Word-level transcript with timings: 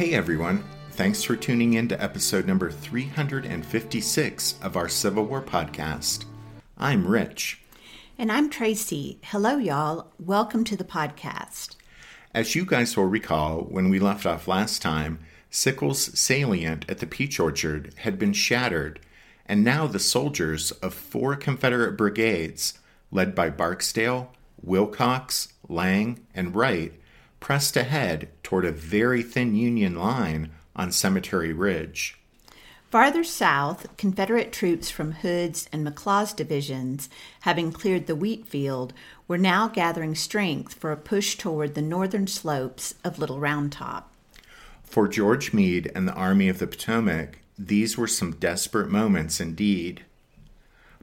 Hey 0.00 0.14
everyone, 0.14 0.64
thanks 0.92 1.22
for 1.22 1.36
tuning 1.36 1.74
in 1.74 1.86
to 1.88 2.02
episode 2.02 2.46
number 2.46 2.70
356 2.70 4.54
of 4.62 4.74
our 4.74 4.88
Civil 4.88 5.26
War 5.26 5.42
podcast. 5.42 6.24
I'm 6.78 7.06
Rich. 7.06 7.60
And 8.16 8.32
I'm 8.32 8.48
Tracy. 8.48 9.18
Hello, 9.22 9.58
y'all. 9.58 10.10
Welcome 10.18 10.64
to 10.64 10.74
the 10.74 10.84
podcast. 10.84 11.76
As 12.34 12.54
you 12.54 12.64
guys 12.64 12.96
will 12.96 13.08
recall, 13.08 13.58
when 13.64 13.90
we 13.90 13.98
left 13.98 14.24
off 14.24 14.48
last 14.48 14.80
time, 14.80 15.18
Sickles' 15.50 16.18
salient 16.18 16.86
at 16.88 17.00
the 17.00 17.06
Peach 17.06 17.38
Orchard 17.38 17.92
had 17.98 18.18
been 18.18 18.32
shattered, 18.32 19.00
and 19.44 19.62
now 19.62 19.86
the 19.86 19.98
soldiers 19.98 20.70
of 20.70 20.94
four 20.94 21.36
Confederate 21.36 21.98
brigades, 21.98 22.78
led 23.10 23.34
by 23.34 23.50
Barksdale, 23.50 24.32
Wilcox, 24.62 25.48
Lang, 25.68 26.26
and 26.34 26.54
Wright, 26.54 26.94
pressed 27.40 27.76
ahead 27.76 28.28
toward 28.42 28.64
a 28.64 28.72
very 28.72 29.22
thin 29.22 29.54
Union 29.54 29.96
line 29.96 30.50
on 30.76 30.92
Cemetery 30.92 31.52
Ridge. 31.52 32.16
Farther 32.90 33.22
south, 33.22 33.96
Confederate 33.96 34.52
troops 34.52 34.90
from 34.90 35.12
Hood's 35.12 35.68
and 35.72 35.86
McLaws 35.86 36.34
divisions, 36.34 37.08
having 37.42 37.70
cleared 37.70 38.08
the 38.08 38.16
wheat 38.16 38.46
field, 38.46 38.92
were 39.28 39.38
now 39.38 39.68
gathering 39.68 40.16
strength 40.16 40.74
for 40.74 40.90
a 40.90 40.96
push 40.96 41.36
toward 41.36 41.74
the 41.74 41.82
northern 41.82 42.26
slopes 42.26 42.96
of 43.04 43.18
Little 43.18 43.38
Round 43.38 43.70
Top. 43.70 44.12
For 44.82 45.06
George 45.06 45.52
Meade 45.52 45.92
and 45.94 46.08
the 46.08 46.14
Army 46.14 46.48
of 46.48 46.58
the 46.58 46.66
Potomac, 46.66 47.38
these 47.56 47.96
were 47.96 48.08
some 48.08 48.32
desperate 48.32 48.90
moments 48.90 49.38
indeed. 49.38 50.04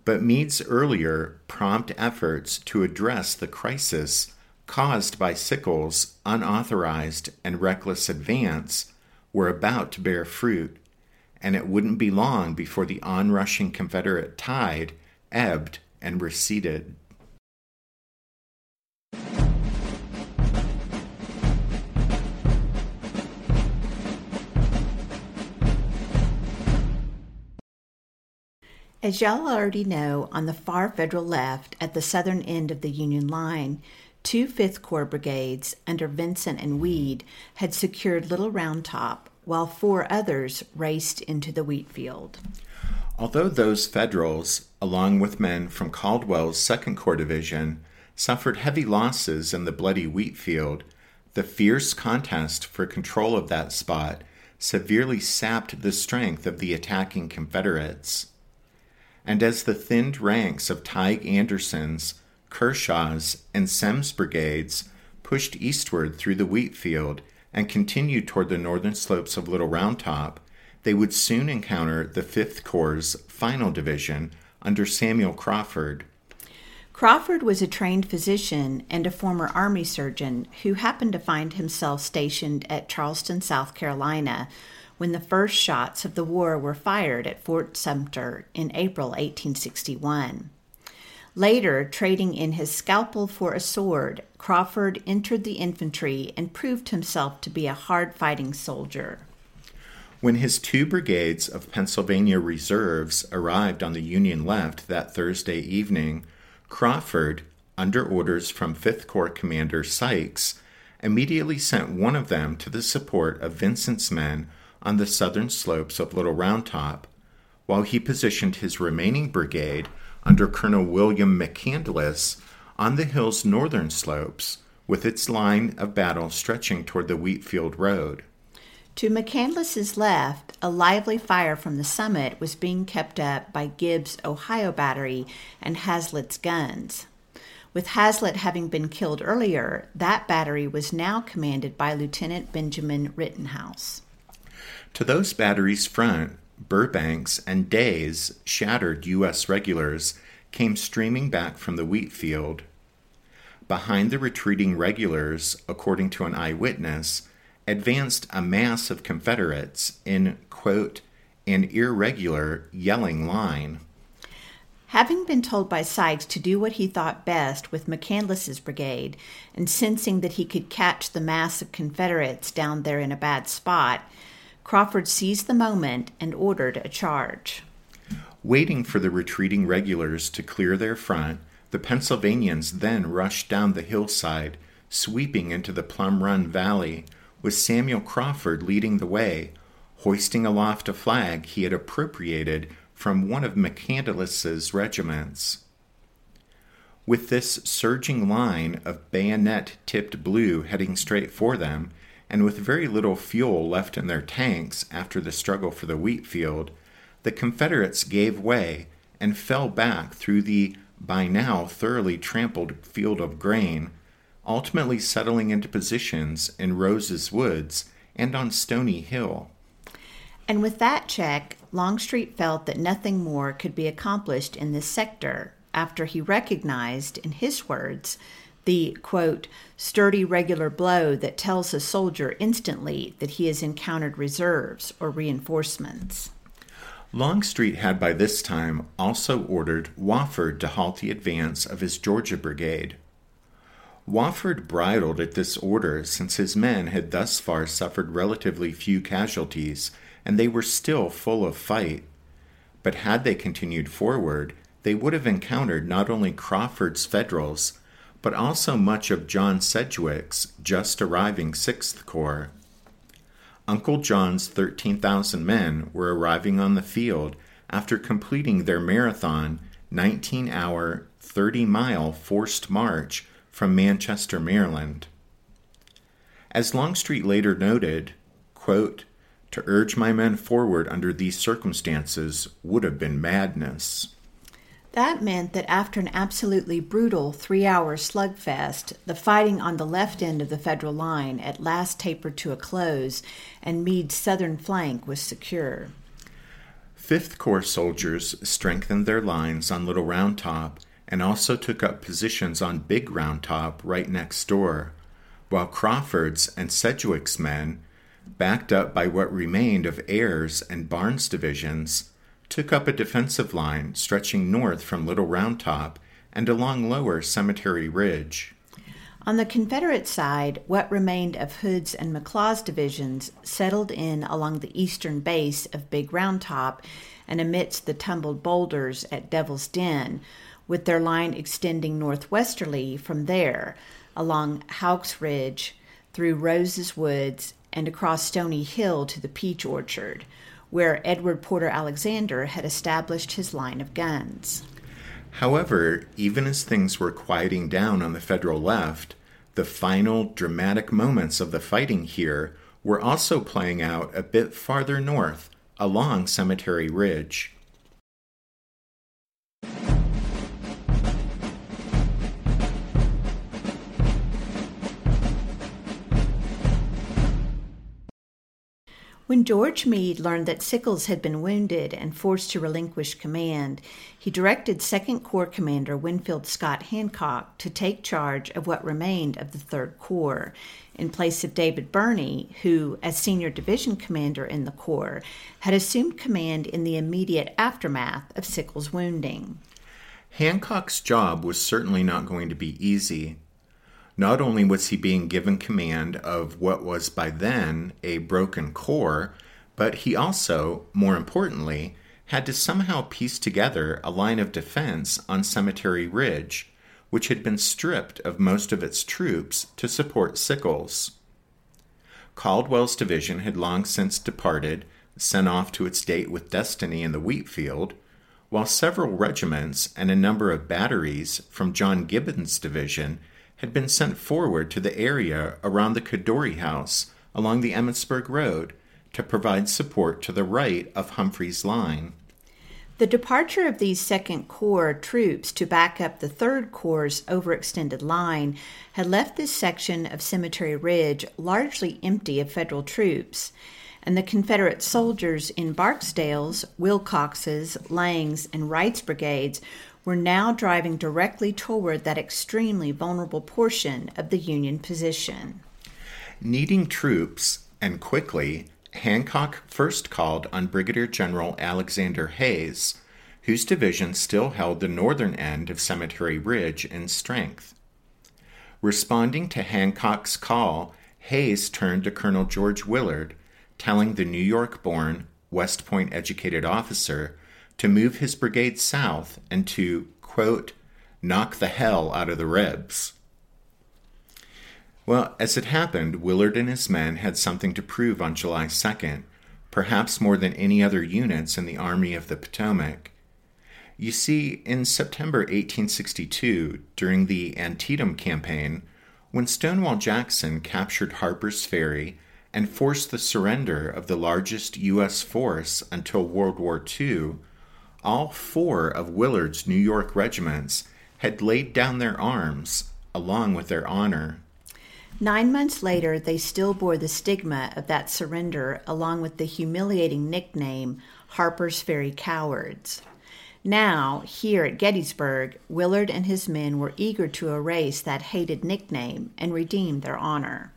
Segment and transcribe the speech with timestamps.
[0.04, 4.34] But Meade's earlier, prompt efforts to address the crisis
[4.78, 8.94] caused by Sickles' unauthorized and reckless advance
[9.34, 10.78] were about to bear fruit,
[11.42, 14.94] and it wouldn't be long before the onrushing Confederate tide
[15.32, 16.94] ebbed and receded.
[29.02, 32.90] As y'all already know, on the far federal left at the southern end of the
[32.90, 33.82] Union line,
[34.28, 37.24] two Fifth Corps brigades under Vincent and Weed
[37.56, 42.38] had secured Little Round Top, while four others raced into the wheat field.
[43.18, 47.82] Although those Federals, along with men from Caldwell's Second Corps Division,
[48.18, 50.84] suffered heavy losses in the bloody wheat field,
[51.34, 54.26] the fierce contest for control of that spot
[54.60, 58.28] severely sapped the strength of the attacking Confederates
[59.28, 62.16] and as the thinned ranks of Tige Anderson's,
[62.58, 64.90] Kershaw's, and Semmes brigades
[65.22, 67.22] pushed eastward through the wheat field
[67.54, 70.40] and continued toward the northern slopes of Little Round Top,
[70.82, 74.32] they would soon encounter the 5th Corps' final division
[74.64, 76.06] under Samuel Crawford.
[76.94, 82.02] Crawford was a trained physician and a former Army surgeon who happened to find himself
[82.02, 84.50] stationed at Charleston, South Carolina,
[84.98, 90.50] when the first shots of the war were fired at Fort Sumter in April 1861.
[91.38, 97.42] Later, trading in his scalpel for a sword, Crawford entered the infantry and proved himself
[97.42, 99.20] to be a hard fighting soldier.
[100.20, 106.26] When his two brigades of Pennsylvania reserves arrived on the Union left that Thursday evening,
[106.70, 107.44] Crawford,
[107.78, 110.60] under orders from 5th Corps Commander Sykes,
[111.04, 114.50] immediately sent one of them to the support of Vincent's men
[114.82, 117.06] on the southern slopes of Little Round Top,
[117.68, 119.88] while he positioned his remaining brigade
[120.28, 122.36] under Colonel William McCandless
[122.78, 128.24] on the hill's northern slopes, with its line of battle stretching toward the Wheatfield Road.
[128.98, 134.18] To McCandless's left, a lively fire from the summit was being kept up by Gibbs'
[134.26, 135.26] Ohio Battery
[135.62, 137.08] and Hazlett's guns.
[137.74, 144.02] With Hazlett having been killed earlier, that battery was now commanded by Lieutenant Benjamin Rittenhouse.
[144.96, 149.48] To those batteries' front, Burbank's and Day's shattered U.S.
[149.48, 150.16] regulars
[150.52, 152.64] came streaming back from the wheat field.
[153.68, 157.28] Behind the retreating regulars, according to an eyewitness,
[157.68, 161.02] advanced a mass of Confederates in, quote,
[161.46, 163.80] an irregular, yelling line.
[164.88, 169.18] Having been told by Sykes to do what he thought best with McCandless's brigade,
[169.54, 173.50] and sensing that he could catch the mass of Confederates down there in a bad
[173.50, 174.02] spot,
[174.68, 177.64] Crawford seized the moment and ordered a charge.
[178.44, 181.40] Waiting for the retreating regulars to clear their front,
[181.72, 184.58] the Pennsylvanians then rushed down the hillside,
[184.90, 187.06] sweeping into the Plum Run Valley,
[187.42, 189.52] with Samuel Crawford leading the way,
[190.00, 195.60] hoisting aloft a flag he had appropriated from one of McCandless's regiments.
[197.06, 201.92] With this surging line of bayonet tipped blue heading straight for them,
[202.30, 206.26] and with very little fuel left in their tanks after the struggle for the wheat
[206.26, 206.72] field,
[207.24, 208.88] the Confederates gave way
[209.20, 213.92] and fell back through the by now thoroughly trampled field of grain,
[214.46, 217.86] ultimately settling into positions in Rose's Woods
[218.16, 219.50] and on Stony Hill.
[220.48, 225.54] And with that check, Longstreet felt that nothing more could be accomplished in this sector
[225.74, 228.18] after he recognized, in his words,
[228.68, 229.48] the quote,
[229.78, 236.32] sturdy regular blow that tells a soldier instantly that he has encountered reserves or reinforcements.
[237.14, 242.36] Longstreet had by this time also ordered Wofford to halt the advance of his Georgia
[242.36, 242.98] brigade.
[244.06, 249.92] Wofford bridled at this order since his men had thus far suffered relatively few casualties
[250.26, 252.04] and they were still full of fight.
[252.84, 254.52] But had they continued forward,
[254.84, 257.80] they would have encountered not only Crawford's Federals,
[258.22, 262.50] but also much of John Sedgwick's just arriving Sixth Corps.
[263.68, 267.36] Uncle John's 13,000 men were arriving on the field
[267.70, 269.60] after completing their marathon
[269.92, 275.08] 19 hour, 30 mile forced march from Manchester, Maryland.
[276.52, 278.14] As Longstreet later noted,
[278.54, 279.06] quote,
[279.52, 284.16] to urge my men forward under these circumstances would have been madness.
[284.98, 290.24] That meant that after an absolutely brutal three hour slugfest, the fighting on the left
[290.24, 293.22] end of the Federal line at last tapered to a close,
[293.62, 295.90] and Meade's southern flank was secure.
[296.96, 302.60] Fifth Corps soldiers strengthened their lines on Little Round Top and also took up positions
[302.60, 304.94] on Big Round Top right next door,
[305.50, 307.84] while Crawford's and Sedgwick's men
[308.26, 312.10] backed up by what remained of Ayres and Barnes' divisions,
[312.50, 316.00] took up a defensive line stretching north from Little Round Top
[316.34, 318.54] and along Lower Cemetery Ridge.
[319.26, 324.82] On the Confederate side, what remained of Hood's and McLaws' divisions settled in along the
[324.82, 326.82] eastern base of Big Round Top
[327.28, 330.22] and amidst the tumbled boulders at Devil's Den,
[330.66, 333.76] with their line extending northwesterly from there
[334.16, 335.76] along Houck's Ridge
[336.14, 340.26] through Rose's Woods and across Stony Hill to the Peach Orchard,
[340.70, 344.64] where Edward Porter Alexander had established his line of guns.
[345.32, 349.16] However, even as things were quieting down on the Federal left,
[349.56, 355.02] the final dramatic moments of the fighting here were also playing out a bit farther
[355.02, 357.57] north along Cemetery Ridge.
[369.28, 373.82] When George Meade learned that Sickles had been wounded and forced to relinquish command,
[374.18, 379.52] he directed Second Corps Commander Winfield Scott Hancock to take charge of what remained of
[379.52, 380.54] the Third Corps,
[380.96, 385.22] in place of David Birney, who, as senior division commander in the Corps,
[385.60, 389.58] had assumed command in the immediate aftermath of Sickles' wounding.
[390.30, 393.36] Hancock's job was certainly not going to be easy.
[394.20, 399.36] Not only was he being given command of what was by then a broken corps,
[399.76, 401.96] but he also, more importantly,
[402.26, 406.72] had to somehow piece together a line of defense on Cemetery Ridge,
[407.12, 411.12] which had been stripped of most of its troops to support Sickles.
[412.36, 414.84] Caldwell's division had long since departed,
[415.16, 417.94] sent off to its date with destiny in the wheat field,
[418.50, 423.20] while several regiments and a number of batteries from John Gibbon's division
[423.58, 428.74] had been sent forward to the area around the Codori House along the Emmitsburg Road
[429.14, 432.14] to provide support to the right of Humphreys' line.
[432.98, 438.58] The departure of these Second Corps troops to back up the Third Corps' overextended line
[438.94, 443.54] had left this section of Cemetery Ridge largely empty of Federal troops,
[444.02, 449.62] and the Confederate soldiers in Barksdale's, Wilcox's, Lang's, and Wright's brigades
[450.08, 455.60] were now driving directly toward that extremely vulnerable portion of the Union position.
[456.40, 463.02] Needing troops, and quickly, Hancock first called on Brigadier General Alexander Hays,
[463.42, 467.76] whose division still held the northern end of Cemetery Ridge in strength.
[468.82, 473.36] Responding to Hancock's call, Hays turned to Colonel George Willard,
[473.78, 477.38] telling the New York born, West Point educated officer
[477.78, 480.74] to move his brigade south and to, quote,
[481.22, 483.14] knock the hell out of the Rebs.
[485.06, 489.24] Well, as it happened, Willard and his men had something to prove on July 2nd,
[489.72, 493.12] perhaps more than any other units in the Army of the Potomac.
[493.96, 498.84] You see, in September 1862, during the Antietam campaign,
[499.32, 502.20] when Stonewall Jackson captured Harper's Ferry
[502.54, 505.22] and forced the surrender of the largest U.S.
[505.22, 507.36] force until World War II,
[508.08, 510.86] all four of Willard's New York regiments
[511.18, 514.40] had laid down their arms along with their honor.
[515.20, 520.30] Nine months later, they still bore the stigma of that surrender along with the humiliating
[520.30, 523.02] nickname Harper's Ferry Cowards.
[523.62, 529.34] Now, here at Gettysburg, Willard and his men were eager to erase that hated nickname
[529.38, 530.72] and redeem their honor.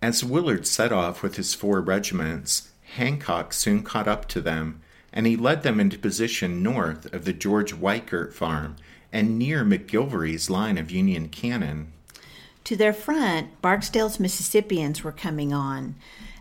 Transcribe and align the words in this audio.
As 0.00 0.24
Willard 0.24 0.66
set 0.66 0.92
off 0.92 1.22
with 1.22 1.36
his 1.36 1.52
four 1.52 1.82
regiments, 1.82 2.70
Hancock 2.94 3.52
soon 3.52 3.82
caught 3.82 4.08
up 4.08 4.26
to 4.28 4.40
them, 4.40 4.80
and 5.16 5.26
he 5.26 5.34
led 5.34 5.62
them 5.62 5.80
into 5.80 5.98
position 5.98 6.62
north 6.62 7.10
of 7.14 7.24
the 7.24 7.32
George 7.32 7.72
Weikert 7.72 8.34
farm 8.34 8.76
and 9.10 9.38
near 9.38 9.64
McGilvery's 9.64 10.50
line 10.50 10.76
of 10.76 10.90
Union 10.90 11.30
cannon. 11.30 11.90
To 12.64 12.76
their 12.76 12.92
front, 12.92 13.62
Barksdale's 13.62 14.20
Mississippians 14.20 15.02
were 15.02 15.12
coming 15.12 15.54
on. 15.54 15.94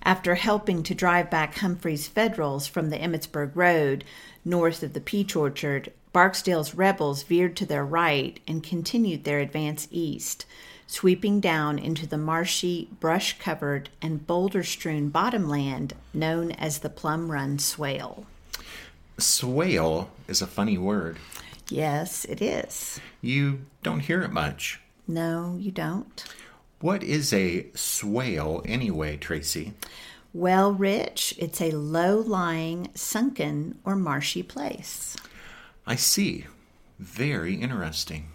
After 0.04 0.36
helping 0.36 0.84
to 0.84 0.94
drive 0.94 1.30
back 1.32 1.56
Humphreys 1.56 2.10
Federals 2.10 2.68
from 2.68 2.90
the 2.90 2.98
Emmitsburg 2.98 3.52
Road, 3.56 4.04
north 4.44 4.84
of 4.84 4.92
the 4.92 5.00
peach 5.00 5.38
orchard, 5.38 5.94
Barksdale's 6.12 6.76
rebels 6.76 7.24
veered 7.24 7.56
to 7.56 7.66
their 7.66 7.86
right 7.86 8.42
and 8.46 8.62
continued 8.62 9.24
their 9.24 9.40
advance 9.40 9.88
east, 9.90 10.46
sweeping 10.86 11.40
down 11.40 11.80
into 11.80 12.06
the 12.06 12.18
marshy, 12.18 12.90
brush 13.00 13.40
covered, 13.40 13.90
and 14.02 14.28
boulder 14.28 14.64
strewn 14.64 15.08
bottomland 15.08 15.94
known 16.14 16.52
as 16.52 16.80
the 16.80 16.90
Plum 16.90 17.32
Run 17.32 17.58
Swale. 17.58 18.26
Swale 19.18 20.10
is 20.28 20.42
a 20.42 20.48
funny 20.48 20.78
word. 20.78 21.18
Yes, 21.70 22.26
it 22.26 22.42
is. 22.42 23.00
You 23.22 23.66
don't 23.82 24.02
hear 24.02 24.22
it 24.22 24.32
much. 24.32 24.82
No, 25.08 25.58
you 25.60 25.72
don't. 25.72 26.24
What 26.80 27.04
is 27.04 27.34
a 27.34 27.68
swale 27.74 28.62
anyway, 28.66 29.18
Tracy? 29.18 29.74
Well, 30.34 30.74
Rich, 30.74 31.34
it's 31.38 31.62
a 31.62 31.72
low 31.72 32.20
lying, 32.20 32.90
sunken, 32.94 33.80
or 33.86 33.96
marshy 33.96 34.44
place. 34.44 35.16
I 35.88 35.96
see. 35.96 36.46
Very 37.00 37.56
interesting. 37.56 38.28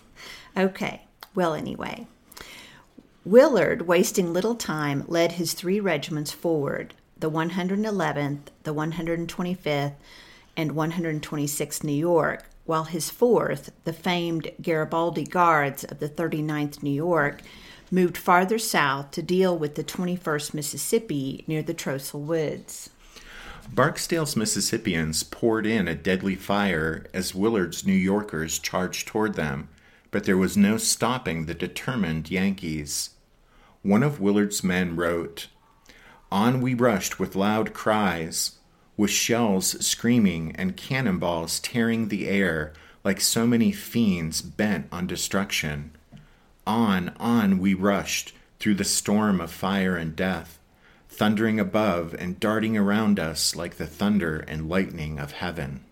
okay, 0.56 1.02
well, 1.34 1.54
anyway. 1.54 2.06
Willard, 3.24 3.82
wasting 3.82 4.32
little 4.32 4.54
time, 4.54 5.04
led 5.06 5.32
his 5.32 5.52
three 5.52 5.78
regiments 5.78 6.32
forward 6.32 6.94
the 7.22 7.30
111th, 7.30 8.40
the 8.64 8.74
125th, 8.74 9.94
and 10.56 10.72
126th 10.72 11.84
New 11.84 11.92
York, 11.92 12.44
while 12.64 12.84
his 12.84 13.10
fourth, 13.10 13.70
the 13.84 13.92
famed 13.92 14.50
Garibaldi 14.60 15.22
Guards 15.22 15.84
of 15.84 16.00
the 16.00 16.08
39th 16.08 16.82
New 16.82 16.90
York, 16.90 17.40
moved 17.92 18.18
farther 18.18 18.58
south 18.58 19.12
to 19.12 19.22
deal 19.22 19.56
with 19.56 19.76
the 19.76 19.84
21st 19.84 20.52
Mississippi 20.52 21.44
near 21.46 21.62
the 21.62 21.72
Trostle 21.72 22.22
Woods. 22.22 22.90
Barksdale's 23.72 24.34
Mississippians 24.34 25.22
poured 25.22 25.64
in 25.64 25.86
a 25.86 25.94
deadly 25.94 26.34
fire 26.34 27.06
as 27.14 27.36
Willard's 27.36 27.86
New 27.86 27.92
Yorkers 27.92 28.58
charged 28.58 29.06
toward 29.06 29.34
them, 29.34 29.68
but 30.10 30.24
there 30.24 30.36
was 30.36 30.56
no 30.56 30.76
stopping 30.76 31.46
the 31.46 31.54
determined 31.54 32.32
Yankees. 32.32 33.10
One 33.82 34.02
of 34.02 34.20
Willard's 34.20 34.64
men 34.64 34.96
wrote, 34.96 35.46
On 36.32 36.62
we 36.62 36.72
rushed 36.72 37.18
with 37.18 37.36
loud 37.36 37.74
cries, 37.74 38.52
with 38.96 39.10
shells 39.10 39.86
screaming 39.86 40.56
and 40.56 40.78
cannonballs 40.78 41.60
tearing 41.60 42.08
the 42.08 42.26
air 42.26 42.72
like 43.04 43.20
so 43.20 43.46
many 43.46 43.70
fiends 43.70 44.40
bent 44.40 44.86
on 44.90 45.06
destruction. 45.06 45.90
On, 46.66 47.10
on 47.18 47.58
we 47.58 47.74
rushed 47.74 48.32
through 48.58 48.76
the 48.76 48.82
storm 48.82 49.42
of 49.42 49.50
fire 49.50 49.94
and 49.94 50.16
death, 50.16 50.58
thundering 51.10 51.60
above 51.60 52.14
and 52.18 52.40
darting 52.40 52.78
around 52.78 53.20
us 53.20 53.54
like 53.54 53.76
the 53.76 53.86
thunder 53.86 54.38
and 54.38 54.70
lightning 54.70 55.18
of 55.18 55.32
heaven. 55.32 55.84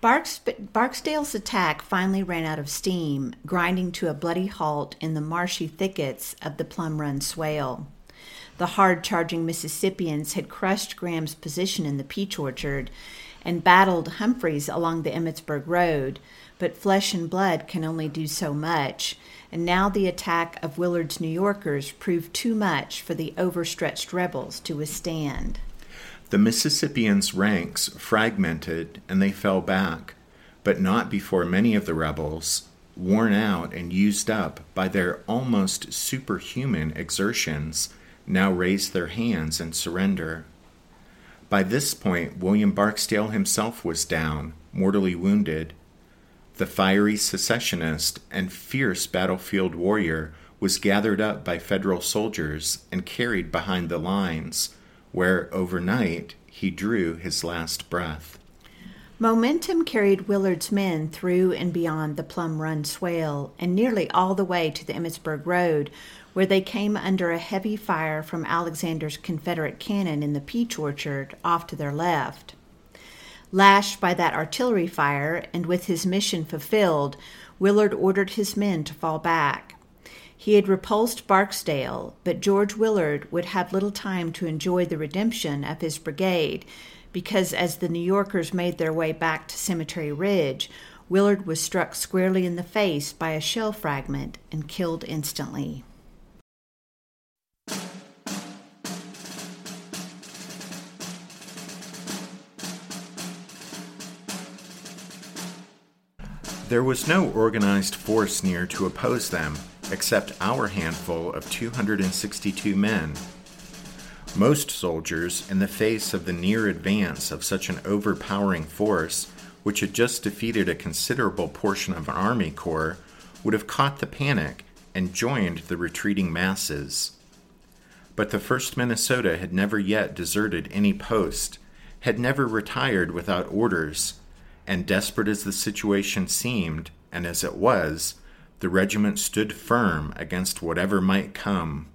Barks- 0.00 0.40
Barksdale's 0.72 1.32
attack 1.32 1.80
finally 1.80 2.24
ran 2.24 2.44
out 2.44 2.58
of 2.58 2.68
steam, 2.68 3.36
grinding 3.46 3.92
to 3.92 4.08
a 4.08 4.14
bloody 4.14 4.48
halt 4.48 4.96
in 5.00 5.14
the 5.14 5.20
marshy 5.20 5.68
thickets 5.68 6.34
of 6.42 6.56
the 6.56 6.64
Plum 6.64 7.00
Run 7.00 7.20
Swale. 7.20 7.86
The 8.58 8.66
hard 8.66 9.02
charging 9.02 9.44
Mississippians 9.44 10.34
had 10.34 10.48
crushed 10.48 10.96
Graham's 10.96 11.34
position 11.34 11.86
in 11.86 11.96
the 11.96 12.04
peach 12.04 12.38
orchard 12.38 12.90
and 13.44 13.64
battled 13.64 14.08
Humphreys 14.08 14.68
along 14.68 15.02
the 15.02 15.10
Emmitsburg 15.10 15.64
Road, 15.66 16.18
but 16.58 16.76
flesh 16.76 17.12
and 17.12 17.28
blood 17.28 17.66
can 17.66 17.84
only 17.84 18.08
do 18.08 18.26
so 18.26 18.54
much, 18.54 19.18
and 19.52 19.64
now 19.64 19.88
the 19.88 20.06
attack 20.06 20.58
of 20.62 20.78
Willard's 20.78 21.20
New 21.20 21.28
Yorkers 21.28 21.90
proved 21.92 22.32
too 22.32 22.54
much 22.54 23.02
for 23.02 23.14
the 23.14 23.34
overstretched 23.36 24.12
rebels 24.12 24.60
to 24.60 24.76
withstand. 24.76 25.58
The 26.30 26.38
Mississippians' 26.38 27.34
ranks 27.34 27.88
fragmented 27.98 29.02
and 29.08 29.20
they 29.20 29.30
fell 29.30 29.60
back, 29.60 30.14
but 30.62 30.80
not 30.80 31.10
before 31.10 31.44
many 31.44 31.74
of 31.74 31.86
the 31.86 31.94
rebels, 31.94 32.68
worn 32.96 33.32
out 33.32 33.74
and 33.74 33.92
used 33.92 34.30
up 34.30 34.60
by 34.74 34.88
their 34.88 35.20
almost 35.26 35.92
superhuman 35.92 36.92
exertions, 36.96 37.90
now 38.26 38.50
raised 38.50 38.92
their 38.92 39.08
hands 39.08 39.60
in 39.60 39.72
surrender. 39.72 40.44
By 41.48 41.62
this 41.62 41.94
point, 41.94 42.38
William 42.38 42.72
Barksdale 42.72 43.28
himself 43.28 43.84
was 43.84 44.04
down, 44.04 44.54
mortally 44.72 45.14
wounded, 45.14 45.74
the 46.56 46.66
fiery 46.66 47.16
secessionist 47.16 48.20
and 48.30 48.52
fierce 48.52 49.08
battlefield 49.08 49.74
warrior 49.74 50.32
was 50.60 50.78
gathered 50.78 51.20
up 51.20 51.44
by 51.44 51.58
Federal 51.58 52.00
soldiers 52.00 52.84
and 52.92 53.04
carried 53.04 53.50
behind 53.50 53.88
the 53.88 53.98
lines, 53.98 54.76
where 55.10 55.52
overnight 55.52 56.36
he 56.46 56.70
drew 56.70 57.16
his 57.16 57.42
last 57.42 57.90
breath. 57.90 58.38
Momentum 59.18 59.84
carried 59.84 60.28
Willard's 60.28 60.70
men 60.70 61.08
through 61.08 61.52
and 61.52 61.72
beyond 61.72 62.16
the 62.16 62.22
Plum 62.22 62.62
Run 62.62 62.84
swale 62.84 63.52
and 63.58 63.74
nearly 63.74 64.08
all 64.10 64.36
the 64.36 64.44
way 64.44 64.70
to 64.70 64.86
the 64.86 64.92
Emmitsburg 64.92 65.44
Road, 65.44 65.90
where 66.34 66.44
they 66.44 66.60
came 66.60 66.96
under 66.96 67.30
a 67.30 67.38
heavy 67.38 67.76
fire 67.76 68.22
from 68.22 68.44
Alexander's 68.44 69.16
Confederate 69.16 69.78
cannon 69.78 70.22
in 70.22 70.34
the 70.34 70.40
peach 70.40 70.78
orchard 70.78 71.34
off 71.42 71.66
to 71.68 71.76
their 71.76 71.92
left. 71.92 72.54
Lashed 73.50 74.00
by 74.00 74.12
that 74.14 74.34
artillery 74.34 74.88
fire 74.88 75.46
and 75.54 75.64
with 75.64 75.86
his 75.86 76.04
mission 76.04 76.44
fulfilled, 76.44 77.16
Willard 77.58 77.94
ordered 77.94 78.30
his 78.30 78.56
men 78.56 78.84
to 78.84 78.92
fall 78.92 79.18
back. 79.18 79.76
He 80.36 80.54
had 80.54 80.68
repulsed 80.68 81.26
Barksdale, 81.26 82.16
but 82.24 82.40
George 82.40 82.76
Willard 82.76 83.30
would 83.32 83.46
have 83.46 83.72
little 83.72 83.92
time 83.92 84.32
to 84.32 84.46
enjoy 84.46 84.84
the 84.84 84.98
redemption 84.98 85.64
of 85.64 85.80
his 85.80 85.98
brigade 85.98 86.66
because 87.12 87.52
as 87.54 87.76
the 87.76 87.88
New 87.88 88.02
Yorkers 88.02 88.52
made 88.52 88.76
their 88.76 88.92
way 88.92 89.12
back 89.12 89.46
to 89.46 89.56
Cemetery 89.56 90.10
Ridge, 90.10 90.68
Willard 91.08 91.46
was 91.46 91.60
struck 91.60 91.94
squarely 91.94 92.44
in 92.44 92.56
the 92.56 92.64
face 92.64 93.12
by 93.12 93.30
a 93.30 93.40
shell 93.40 93.72
fragment 93.72 94.36
and 94.50 94.66
killed 94.66 95.04
instantly. 95.04 95.84
There 106.74 106.82
was 106.82 107.06
no 107.06 107.30
organized 107.30 107.94
force 107.94 108.42
near 108.42 108.66
to 108.66 108.84
oppose 108.84 109.30
them, 109.30 109.54
except 109.92 110.32
our 110.40 110.66
handful 110.66 111.32
of 111.32 111.48
262 111.48 112.74
men. 112.74 113.14
Most 114.34 114.72
soldiers, 114.72 115.48
in 115.48 115.60
the 115.60 115.68
face 115.68 116.12
of 116.12 116.24
the 116.24 116.32
near 116.32 116.66
advance 116.66 117.30
of 117.30 117.44
such 117.44 117.68
an 117.68 117.78
overpowering 117.84 118.64
force, 118.64 119.30
which 119.62 119.78
had 119.78 119.94
just 119.94 120.24
defeated 120.24 120.68
a 120.68 120.74
considerable 120.74 121.46
portion 121.46 121.94
of 121.94 122.08
an 122.08 122.16
Army 122.16 122.50
Corps, 122.50 122.98
would 123.44 123.54
have 123.54 123.68
caught 123.68 124.00
the 124.00 124.06
panic 124.08 124.64
and 124.96 125.14
joined 125.14 125.58
the 125.58 125.76
retreating 125.76 126.32
masses. 126.32 127.12
But 128.16 128.30
the 128.30 128.38
1st 128.38 128.76
Minnesota 128.76 129.38
had 129.38 129.52
never 129.52 129.78
yet 129.78 130.16
deserted 130.16 130.68
any 130.72 130.92
post, 130.92 131.60
had 132.00 132.18
never 132.18 132.48
retired 132.48 133.12
without 133.12 133.46
orders, 133.48 134.14
and 134.66 134.86
desperate 134.86 135.28
as 135.28 135.44
the 135.44 135.52
situation 135.52 136.26
seemed, 136.26 136.90
and 137.12 137.26
as 137.26 137.44
it 137.44 137.54
was, 137.54 138.14
the 138.60 138.68
regiment 138.68 139.18
stood 139.18 139.52
firm 139.52 140.12
against 140.16 140.62
whatever 140.62 141.00
might 141.00 141.34
come. 141.34 141.88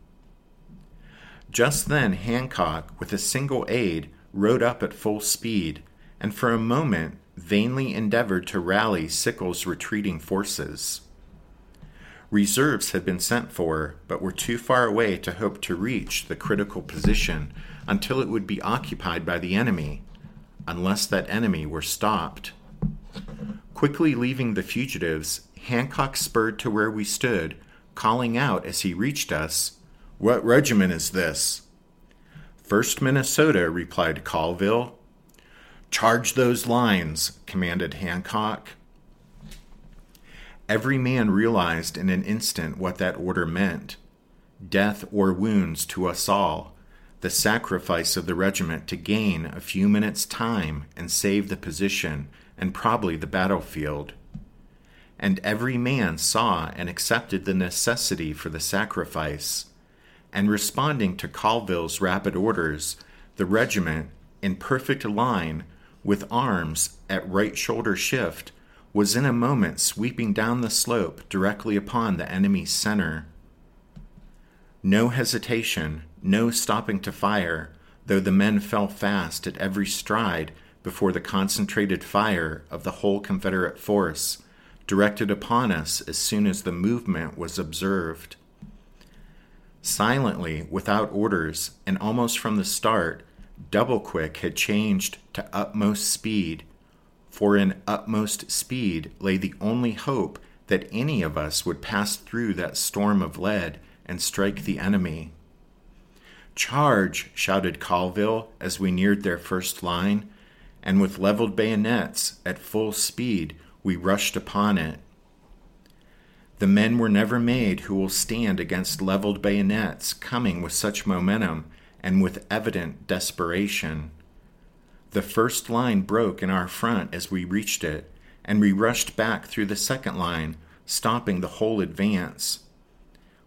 Just 1.52 1.88
then, 1.88 2.14
Hancock, 2.14 2.94
with 3.00 3.12
a 3.12 3.18
single 3.18 3.66
aide, 3.68 4.10
rode 4.34 4.62
up 4.62 4.84
at 4.84 4.94
full 4.94 5.20
speed, 5.20 5.82
and 6.20 6.34
for 6.34 6.52
a 6.52 6.60
moment 6.60 7.18
vainly 7.36 7.94
endeavored 7.94 8.46
to 8.48 8.60
rally 8.60 9.08
Sickles' 9.08 9.66
retreating 9.66 10.20
forces. 10.20 11.02
Reserves 12.30 12.92
had 12.92 13.04
been 13.04 13.20
sent 13.20 13.52
for, 13.52 13.96
but 14.08 14.22
were 14.22 14.32
too 14.32 14.60
far 14.60 14.86
away 14.86 15.18
to 15.18 15.32
hope 15.32 15.62
to 15.62 15.76
reach 15.76 16.26
the 16.26 16.36
critical 16.36 16.82
position 16.84 17.52
until 17.88 18.22
it 18.22 18.28
would 18.28 18.46
be 18.46 18.62
occupied 18.62 19.26
by 19.26 19.40
the 19.40 19.56
enemy, 19.56 20.04
unless 20.68 21.08
that 21.08 21.28
enemy 21.28 21.66
were 21.66 21.82
stopped. 21.82 22.52
Quickly 23.74 24.16
leaving 24.16 24.54
the 24.54 24.64
fugitives, 24.64 25.42
Hancock 25.68 26.18
spurred 26.18 26.60
to 26.60 26.70
where 26.70 26.92
we 26.92 27.04
stood, 27.04 27.56
calling 27.96 28.38
out 28.38 28.66
as 28.66 28.82
he 28.82 28.94
reached 28.94 29.32
us, 29.32 29.78
What 30.18 30.44
regiment 30.44 30.94
is 30.94 31.12
this? 31.12 31.64
First 32.64 33.02
Minnesota, 33.02 33.70
replied 33.70 34.24
Colville. 34.24 34.98
Charge 35.92 36.34
those 36.34 36.68
lines, 36.68 37.40
commanded 37.46 37.96
Hancock. 37.96 38.70
Every 40.68 41.00
man 41.00 41.32
realized 41.32 41.98
in 41.98 42.10
an 42.10 42.24
instant 42.24 42.78
what 42.78 43.00
that 43.00 43.18
order 43.18 43.46
meant 43.46 43.96
death 44.68 45.06
or 45.12 45.32
wounds 45.32 45.86
to 45.86 46.06
us 46.06 46.28
all, 46.28 46.76
the 47.22 47.30
sacrifice 47.30 48.18
of 48.18 48.26
the 48.26 48.36
regiment 48.36 48.88
to 48.88 48.96
gain 48.96 49.46
a 49.46 49.62
few 49.62 49.88
minutes' 49.90 50.26
time 50.26 50.86
and 50.96 51.10
save 51.10 51.50
the 51.50 51.58
position 51.58 52.28
and 52.60 52.74
probably 52.74 53.16
the 53.16 53.26
battlefield. 53.26 54.14
And 55.18 55.40
every 55.40 55.78
man 55.78 56.18
saw 56.18 56.72
and 56.76 56.90
accepted 56.90 57.46
the 57.46 57.54
necessity 57.54 58.34
for 58.34 58.50
the 58.50 58.60
sacrifice. 58.60 59.66
And 60.32 60.50
responding 60.50 61.18
to 61.18 61.28
Colville's 61.28 62.00
rapid 62.00 62.36
orders, 62.36 62.98
the 63.38 63.46
regiment, 63.46 64.10
in 64.42 64.58
perfect 64.58 65.04
line, 65.04 65.64
with 66.04 66.32
arms 66.32 66.98
at 67.10 67.28
right 67.28 67.58
shoulder 67.58 67.96
shift, 67.96 68.52
was 68.94 69.16
in 69.16 69.26
a 69.26 69.34
moment 69.34 69.80
sweeping 69.80 70.34
down 70.34 70.62
the 70.62 70.70
slope 70.70 71.28
directly 71.30 71.76
upon 71.76 72.18
the 72.18 72.32
enemy's 72.32 72.72
center. 72.72 73.26
No 74.82 75.10
hesitation, 75.10 76.04
no 76.22 76.52
stopping 76.52 77.00
to 77.02 77.12
fire, 77.12 77.72
though 78.06 78.20
the 78.20 78.32
men 78.32 78.60
fell 78.60 78.88
fast 78.88 79.46
at 79.46 79.58
every 79.58 79.86
stride 79.86 80.52
before 80.84 81.12
the 81.12 81.22
concentrated 81.22 82.04
fire 82.04 82.64
of 82.70 82.84
the 82.84 82.92
whole 82.92 83.20
Confederate 83.20 83.80
force, 83.80 84.42
directed 84.88 85.30
upon 85.30 85.72
us 85.72 86.02
as 86.02 86.18
soon 86.18 86.48
as 86.48 86.64
the 86.64 86.72
movement 86.72 87.38
was 87.38 87.60
observed. 87.60 88.36
Silently, 89.82 90.68
without 90.70 91.12
orders, 91.14 91.72
and 91.86 91.98
almost 92.00 92.40
from 92.40 92.58
the 92.58 92.66
start, 92.66 93.24
Double 93.72 94.00
Quick 94.00 94.38
had 94.38 94.56
changed 94.56 95.18
to 95.34 95.48
utmost 95.54 96.10
speed 96.10 96.64
for 97.30 97.56
in 97.56 97.82
utmost 97.88 98.52
speed 98.52 99.12
lay 99.20 99.38
the 99.38 99.54
only 99.62 99.94
hope 99.94 100.40
that 100.68 100.90
any 100.92 101.22
of 101.22 101.38
us 101.38 101.66
would 101.66 101.82
pass 101.82 102.16
through 102.16 102.54
that 102.54 102.78
storm 102.78 103.22
of 103.22 103.38
lead 103.38 103.80
and 104.06 104.22
strike 104.22 104.64
the 104.64 104.80
enemy. 104.80 105.32
Charge! 106.56 107.32
shouted 107.34 107.80
Colville 107.80 108.50
as 108.60 108.80
we 108.80 108.92
neared 108.92 109.24
their 109.24 109.38
first 109.38 109.82
line, 109.82 110.30
and 110.84 111.02
with 111.02 111.20
leveled 111.20 111.56
bayonets 111.56 112.40
at 112.46 112.60
full 112.60 112.92
speed 112.92 113.56
we 113.84 113.96
rushed 113.96 114.36
upon 114.36 114.78
it. 114.78 115.00
The 116.60 116.68
men 116.68 116.98
were 116.98 117.10
never 117.10 117.40
made 117.40 117.82
who 117.82 117.96
will 117.96 118.10
stand 118.10 118.60
against 118.60 119.02
leveled 119.02 119.42
bayonets 119.42 120.14
coming 120.14 120.62
with 120.62 120.74
such 120.74 121.08
momentum 121.08 121.66
and 122.02 122.22
with 122.22 122.46
evident 122.52 123.08
desperation. 123.08 124.12
The 125.12 125.22
first 125.22 125.70
line 125.70 126.02
broke 126.02 126.44
in 126.44 126.50
our 126.50 126.68
front 126.68 127.14
as 127.16 127.32
we 127.32 127.46
reached 127.46 127.84
it, 127.84 128.12
and 128.44 128.60
we 128.60 128.72
rushed 128.72 129.16
back 129.16 129.46
through 129.46 129.68
the 129.68 129.76
second 129.76 130.18
line, 130.18 130.58
stopping 130.86 131.40
the 131.40 131.48
whole 131.48 131.82
advance. 131.82 132.60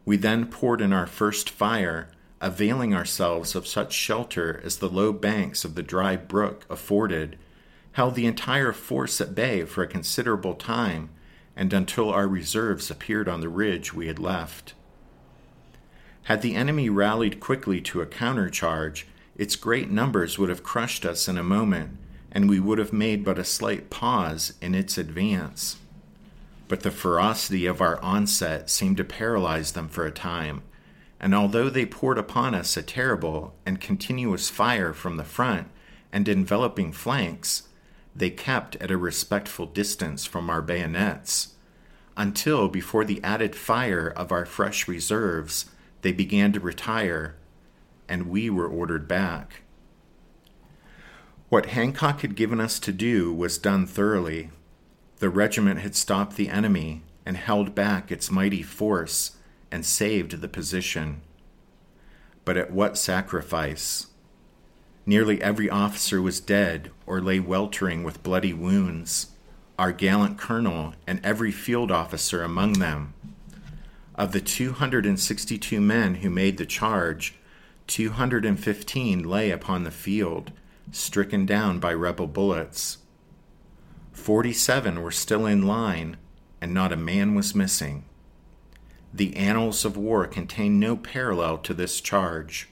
We 0.04 0.16
then 0.16 0.46
poured 0.46 0.80
in 0.80 0.92
our 0.92 1.06
first 1.06 1.50
fire, 1.50 2.08
availing 2.42 2.92
ourselves 2.92 3.54
of 3.54 3.66
such 3.66 3.92
shelter 3.92 4.60
as 4.64 4.78
the 4.78 4.88
low 4.88 5.12
banks 5.12 5.64
of 5.64 5.76
the 5.76 5.82
dry 5.82 6.16
brook 6.16 6.66
afforded, 6.68 7.38
held 7.92 8.14
the 8.14 8.26
entire 8.26 8.72
force 8.72 9.20
at 9.20 9.34
bay 9.34 9.64
for 9.64 9.82
a 9.82 9.88
considerable 9.88 10.54
time, 10.54 11.08
and 11.56 11.72
until 11.72 12.10
our 12.10 12.26
reserves 12.26 12.90
appeared 12.90 13.28
on 13.28 13.40
the 13.40 13.48
ridge 13.48 13.94
we 13.94 14.08
had 14.08 14.18
left. 14.18 14.74
Had 16.24 16.42
the 16.42 16.54
enemy 16.54 16.88
rallied 16.88 17.40
quickly 17.40 17.80
to 17.82 18.00
a 18.00 18.06
countercharge, 18.06 19.04
its 19.36 19.56
great 19.56 19.90
numbers 19.90 20.38
would 20.38 20.48
have 20.48 20.62
crushed 20.62 21.04
us 21.04 21.28
in 21.28 21.38
a 21.38 21.42
moment, 21.42 21.96
and 22.30 22.48
we 22.48 22.60
would 22.60 22.78
have 22.78 22.92
made 22.92 23.24
but 23.24 23.38
a 23.38 23.44
slight 23.44 23.90
pause 23.90 24.54
in 24.60 24.74
its 24.74 24.98
advance. 24.98 25.76
But 26.68 26.80
the 26.80 26.90
ferocity 26.90 27.66
of 27.66 27.80
our 27.80 28.00
onset 28.00 28.70
seemed 28.70 28.96
to 28.96 29.04
paralyze 29.04 29.72
them 29.72 29.88
for 29.88 30.06
a 30.06 30.10
time, 30.10 30.62
and 31.22 31.36
although 31.36 31.70
they 31.70 31.86
poured 31.86 32.18
upon 32.18 32.52
us 32.52 32.76
a 32.76 32.82
terrible 32.82 33.54
and 33.64 33.80
continuous 33.80 34.50
fire 34.50 34.92
from 34.92 35.16
the 35.16 35.24
front 35.24 35.68
and 36.12 36.28
enveloping 36.28 36.92
flanks, 36.92 37.68
they 38.14 38.28
kept 38.28 38.74
at 38.76 38.90
a 38.90 38.96
respectful 38.96 39.64
distance 39.64 40.26
from 40.26 40.50
our 40.50 40.60
bayonets, 40.60 41.54
until 42.16 42.68
before 42.68 43.04
the 43.04 43.22
added 43.22 43.54
fire 43.54 44.08
of 44.08 44.32
our 44.32 44.44
fresh 44.44 44.88
reserves, 44.88 45.66
they 46.02 46.12
began 46.12 46.52
to 46.52 46.60
retire 46.60 47.36
and 48.08 48.28
we 48.28 48.50
were 48.50 48.66
ordered 48.66 49.06
back. 49.06 49.62
What 51.48 51.66
Hancock 51.66 52.20
had 52.20 52.34
given 52.34 52.60
us 52.60 52.80
to 52.80 52.92
do 52.92 53.32
was 53.32 53.58
done 53.58 53.86
thoroughly. 53.86 54.50
The 55.18 55.30
regiment 55.30 55.80
had 55.80 55.94
stopped 55.94 56.36
the 56.36 56.48
enemy 56.48 57.04
and 57.24 57.36
held 57.36 57.74
back 57.74 58.10
its 58.10 58.30
mighty 58.30 58.62
force 58.62 59.36
and 59.72 59.84
saved 59.84 60.40
the 60.40 60.48
position. 60.48 61.22
But 62.44 62.56
at 62.56 62.70
what 62.70 62.98
sacrifice? 62.98 64.08
Nearly 65.06 65.42
every 65.42 65.68
officer 65.68 66.22
was 66.22 66.38
dead 66.38 66.90
or 67.06 67.20
lay 67.20 67.40
weltering 67.40 68.04
with 68.04 68.22
bloody 68.22 68.52
wounds, 68.52 69.30
our 69.78 69.90
gallant 69.90 70.38
colonel 70.38 70.94
and 71.06 71.24
every 71.24 71.50
field 71.50 71.90
officer 71.90 72.44
among 72.44 72.74
them. 72.74 73.14
Of 74.14 74.32
the 74.32 74.40
262 74.40 75.80
men 75.80 76.16
who 76.16 76.30
made 76.30 76.58
the 76.58 76.66
charge, 76.66 77.34
215 77.86 79.24
lay 79.24 79.50
upon 79.50 79.82
the 79.82 79.90
field, 79.90 80.52
stricken 80.92 81.46
down 81.46 81.80
by 81.80 81.94
rebel 81.94 82.26
bullets. 82.26 82.98
47 84.12 85.02
were 85.02 85.10
still 85.10 85.46
in 85.46 85.66
line, 85.66 86.18
and 86.60 86.74
not 86.74 86.92
a 86.92 86.96
man 86.96 87.34
was 87.34 87.54
missing. 87.54 88.04
The 89.14 89.36
annals 89.36 89.84
of 89.84 89.96
war 89.96 90.26
contain 90.26 90.80
no 90.80 90.96
parallel 90.96 91.58
to 91.58 91.74
this 91.74 92.00
charge. 92.00 92.68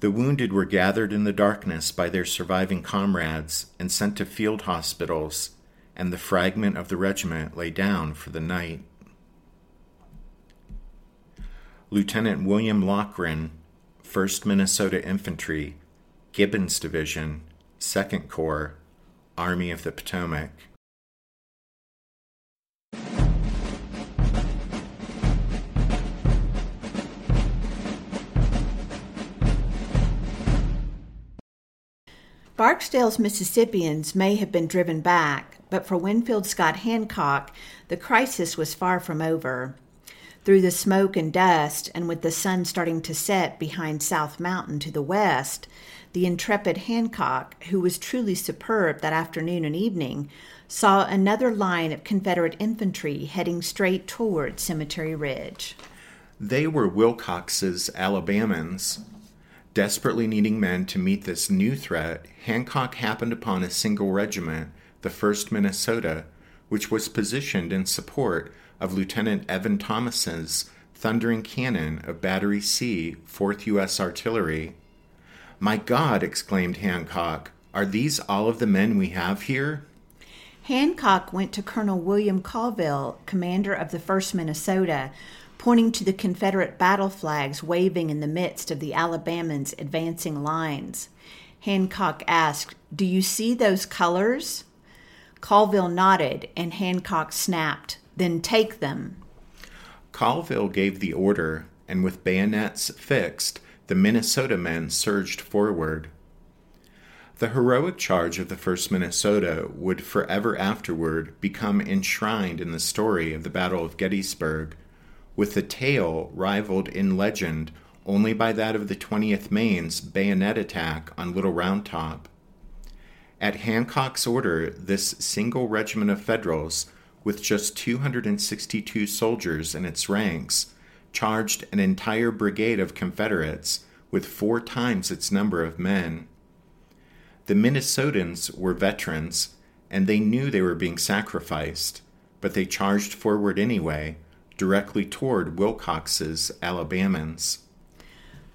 The 0.00 0.10
wounded 0.10 0.52
were 0.52 0.64
gathered 0.64 1.12
in 1.12 1.22
the 1.22 1.32
darkness 1.32 1.92
by 1.92 2.08
their 2.08 2.24
surviving 2.24 2.82
comrades 2.82 3.66
and 3.78 3.90
sent 3.90 4.16
to 4.16 4.24
field 4.24 4.62
hospitals, 4.62 5.50
and 5.94 6.12
the 6.12 6.18
fragment 6.18 6.76
of 6.76 6.88
the 6.88 6.96
regiment 6.96 7.56
lay 7.56 7.70
down 7.70 8.14
for 8.14 8.30
the 8.30 8.40
night. 8.40 8.82
Lieutenant 11.90 12.44
William 12.44 12.82
Lochren, 12.82 13.50
1st 14.02 14.44
Minnesota 14.44 15.06
Infantry, 15.06 15.76
Gibbon's 16.32 16.80
Division, 16.80 17.42
2nd 17.78 18.28
Corps, 18.28 18.74
Army 19.38 19.70
of 19.70 19.84
the 19.84 19.92
Potomac. 19.92 20.50
Barksdale's 32.62 33.18
Mississippians 33.18 34.14
may 34.14 34.36
have 34.36 34.52
been 34.52 34.68
driven 34.68 35.00
back, 35.00 35.56
but 35.68 35.84
for 35.84 35.96
Winfield 35.96 36.46
Scott 36.46 36.76
Hancock, 36.76 37.52
the 37.88 37.96
crisis 37.96 38.56
was 38.56 38.72
far 38.72 39.00
from 39.00 39.20
over. 39.20 39.74
Through 40.44 40.60
the 40.60 40.70
smoke 40.70 41.16
and 41.16 41.32
dust, 41.32 41.90
and 41.92 42.06
with 42.06 42.22
the 42.22 42.30
sun 42.30 42.64
starting 42.64 43.02
to 43.02 43.16
set 43.16 43.58
behind 43.58 44.00
South 44.00 44.38
Mountain 44.38 44.78
to 44.78 44.92
the 44.92 45.02
west, 45.02 45.66
the 46.12 46.24
intrepid 46.24 46.76
Hancock, 46.76 47.60
who 47.64 47.80
was 47.80 47.98
truly 47.98 48.36
superb 48.36 49.00
that 49.00 49.12
afternoon 49.12 49.64
and 49.64 49.74
evening, 49.74 50.30
saw 50.68 51.04
another 51.04 51.52
line 51.52 51.90
of 51.90 52.04
Confederate 52.04 52.54
infantry 52.60 53.24
heading 53.24 53.60
straight 53.60 54.06
toward 54.06 54.60
Cemetery 54.60 55.16
Ridge. 55.16 55.74
They 56.38 56.68
were 56.68 56.86
Wilcox's 56.86 57.90
Alabamans. 57.96 59.00
Desperately 59.74 60.26
needing 60.26 60.60
men 60.60 60.84
to 60.86 60.98
meet 60.98 61.24
this 61.24 61.48
new 61.48 61.74
threat, 61.74 62.26
Hancock 62.44 62.96
happened 62.96 63.32
upon 63.32 63.62
a 63.62 63.70
single 63.70 64.12
regiment, 64.12 64.70
the 65.00 65.08
1st 65.08 65.50
Minnesota, 65.50 66.24
which 66.68 66.90
was 66.90 67.08
positioned 67.08 67.72
in 67.72 67.86
support 67.86 68.52
of 68.80 68.92
Lieutenant 68.92 69.48
Evan 69.48 69.78
Thomas's 69.78 70.68
thundering 70.94 71.42
cannon 71.42 72.02
of 72.04 72.20
Battery 72.20 72.60
C, 72.60 73.16
4th 73.26 73.64
U.S. 73.66 73.98
Artillery. 73.98 74.74
My 75.58 75.78
God, 75.78 76.22
exclaimed 76.22 76.78
Hancock, 76.78 77.50
are 77.72 77.86
these 77.86 78.20
all 78.20 78.48
of 78.48 78.58
the 78.58 78.66
men 78.66 78.98
we 78.98 79.08
have 79.08 79.42
here? 79.42 79.84
Hancock 80.64 81.32
went 81.32 81.52
to 81.52 81.62
Colonel 81.62 81.98
William 81.98 82.42
Colville, 82.42 83.18
commander 83.26 83.72
of 83.72 83.90
the 83.90 83.98
1st 83.98 84.34
Minnesota, 84.34 85.10
pointing 85.62 85.92
to 85.92 86.02
the 86.02 86.12
Confederate 86.12 86.76
battle 86.76 87.08
flags 87.08 87.62
waving 87.62 88.10
in 88.10 88.18
the 88.18 88.26
midst 88.26 88.72
of 88.72 88.80
the 88.80 88.90
Alabamans' 88.90 89.72
advancing 89.78 90.42
lines. 90.42 91.08
Hancock 91.60 92.24
asked, 92.26 92.74
Do 92.92 93.04
you 93.04 93.22
see 93.22 93.54
those 93.54 93.86
colors? 93.86 94.64
Colville 95.40 95.88
nodded, 95.88 96.48
and 96.56 96.74
Hancock 96.74 97.32
snapped, 97.32 97.98
Then 98.16 98.40
take 98.40 98.80
them. 98.80 99.18
Colville 100.10 100.66
gave 100.66 100.98
the 100.98 101.12
order, 101.12 101.66
and 101.86 102.02
with 102.02 102.24
bayonets 102.24 102.90
fixed, 102.98 103.60
the 103.86 103.94
Minnesota 103.94 104.56
men 104.56 104.90
surged 104.90 105.40
forward. 105.40 106.08
The 107.38 107.50
heroic 107.50 107.98
charge 107.98 108.40
of 108.40 108.48
the 108.48 108.56
1st 108.56 108.90
Minnesota 108.90 109.70
would 109.72 110.02
forever 110.02 110.58
afterward 110.58 111.40
become 111.40 111.80
enshrined 111.80 112.60
in 112.60 112.72
the 112.72 112.80
story 112.80 113.32
of 113.32 113.44
the 113.44 113.50
Battle 113.50 113.84
of 113.84 113.96
Gettysburg, 113.96 114.74
with 115.36 115.54
the 115.54 115.62
tale 115.62 116.30
rivaled 116.34 116.88
in 116.88 117.16
legend 117.16 117.72
only 118.04 118.32
by 118.32 118.52
that 118.52 118.74
of 118.74 118.88
the 118.88 118.96
20th 118.96 119.50
Maine's 119.50 120.00
bayonet 120.00 120.58
attack 120.58 121.12
on 121.16 121.34
Little 121.34 121.52
Round 121.52 121.86
Top. 121.86 122.28
At 123.40 123.56
Hancock's 123.56 124.26
order, 124.26 124.70
this 124.70 125.10
single 125.18 125.68
regiment 125.68 126.10
of 126.10 126.22
Federals, 126.22 126.86
with 127.24 127.42
just 127.42 127.76
262 127.76 129.06
soldiers 129.06 129.74
in 129.74 129.84
its 129.84 130.08
ranks, 130.08 130.74
charged 131.12 131.64
an 131.72 131.78
entire 131.78 132.30
brigade 132.30 132.80
of 132.80 132.94
Confederates 132.94 133.84
with 134.10 134.26
four 134.26 134.60
times 134.60 135.10
its 135.10 135.30
number 135.30 135.64
of 135.64 135.78
men. 135.78 136.26
The 137.46 137.54
Minnesotans 137.54 138.56
were 138.56 138.74
veterans, 138.74 139.50
and 139.90 140.06
they 140.06 140.20
knew 140.20 140.50
they 140.50 140.62
were 140.62 140.74
being 140.74 140.98
sacrificed, 140.98 142.02
but 142.40 142.54
they 142.54 142.64
charged 142.64 143.14
forward 143.14 143.58
anyway, 143.58 144.16
directly 144.56 145.04
toward 145.04 145.58
Wilcox's 145.58 146.52
Alabamans. 146.62 147.58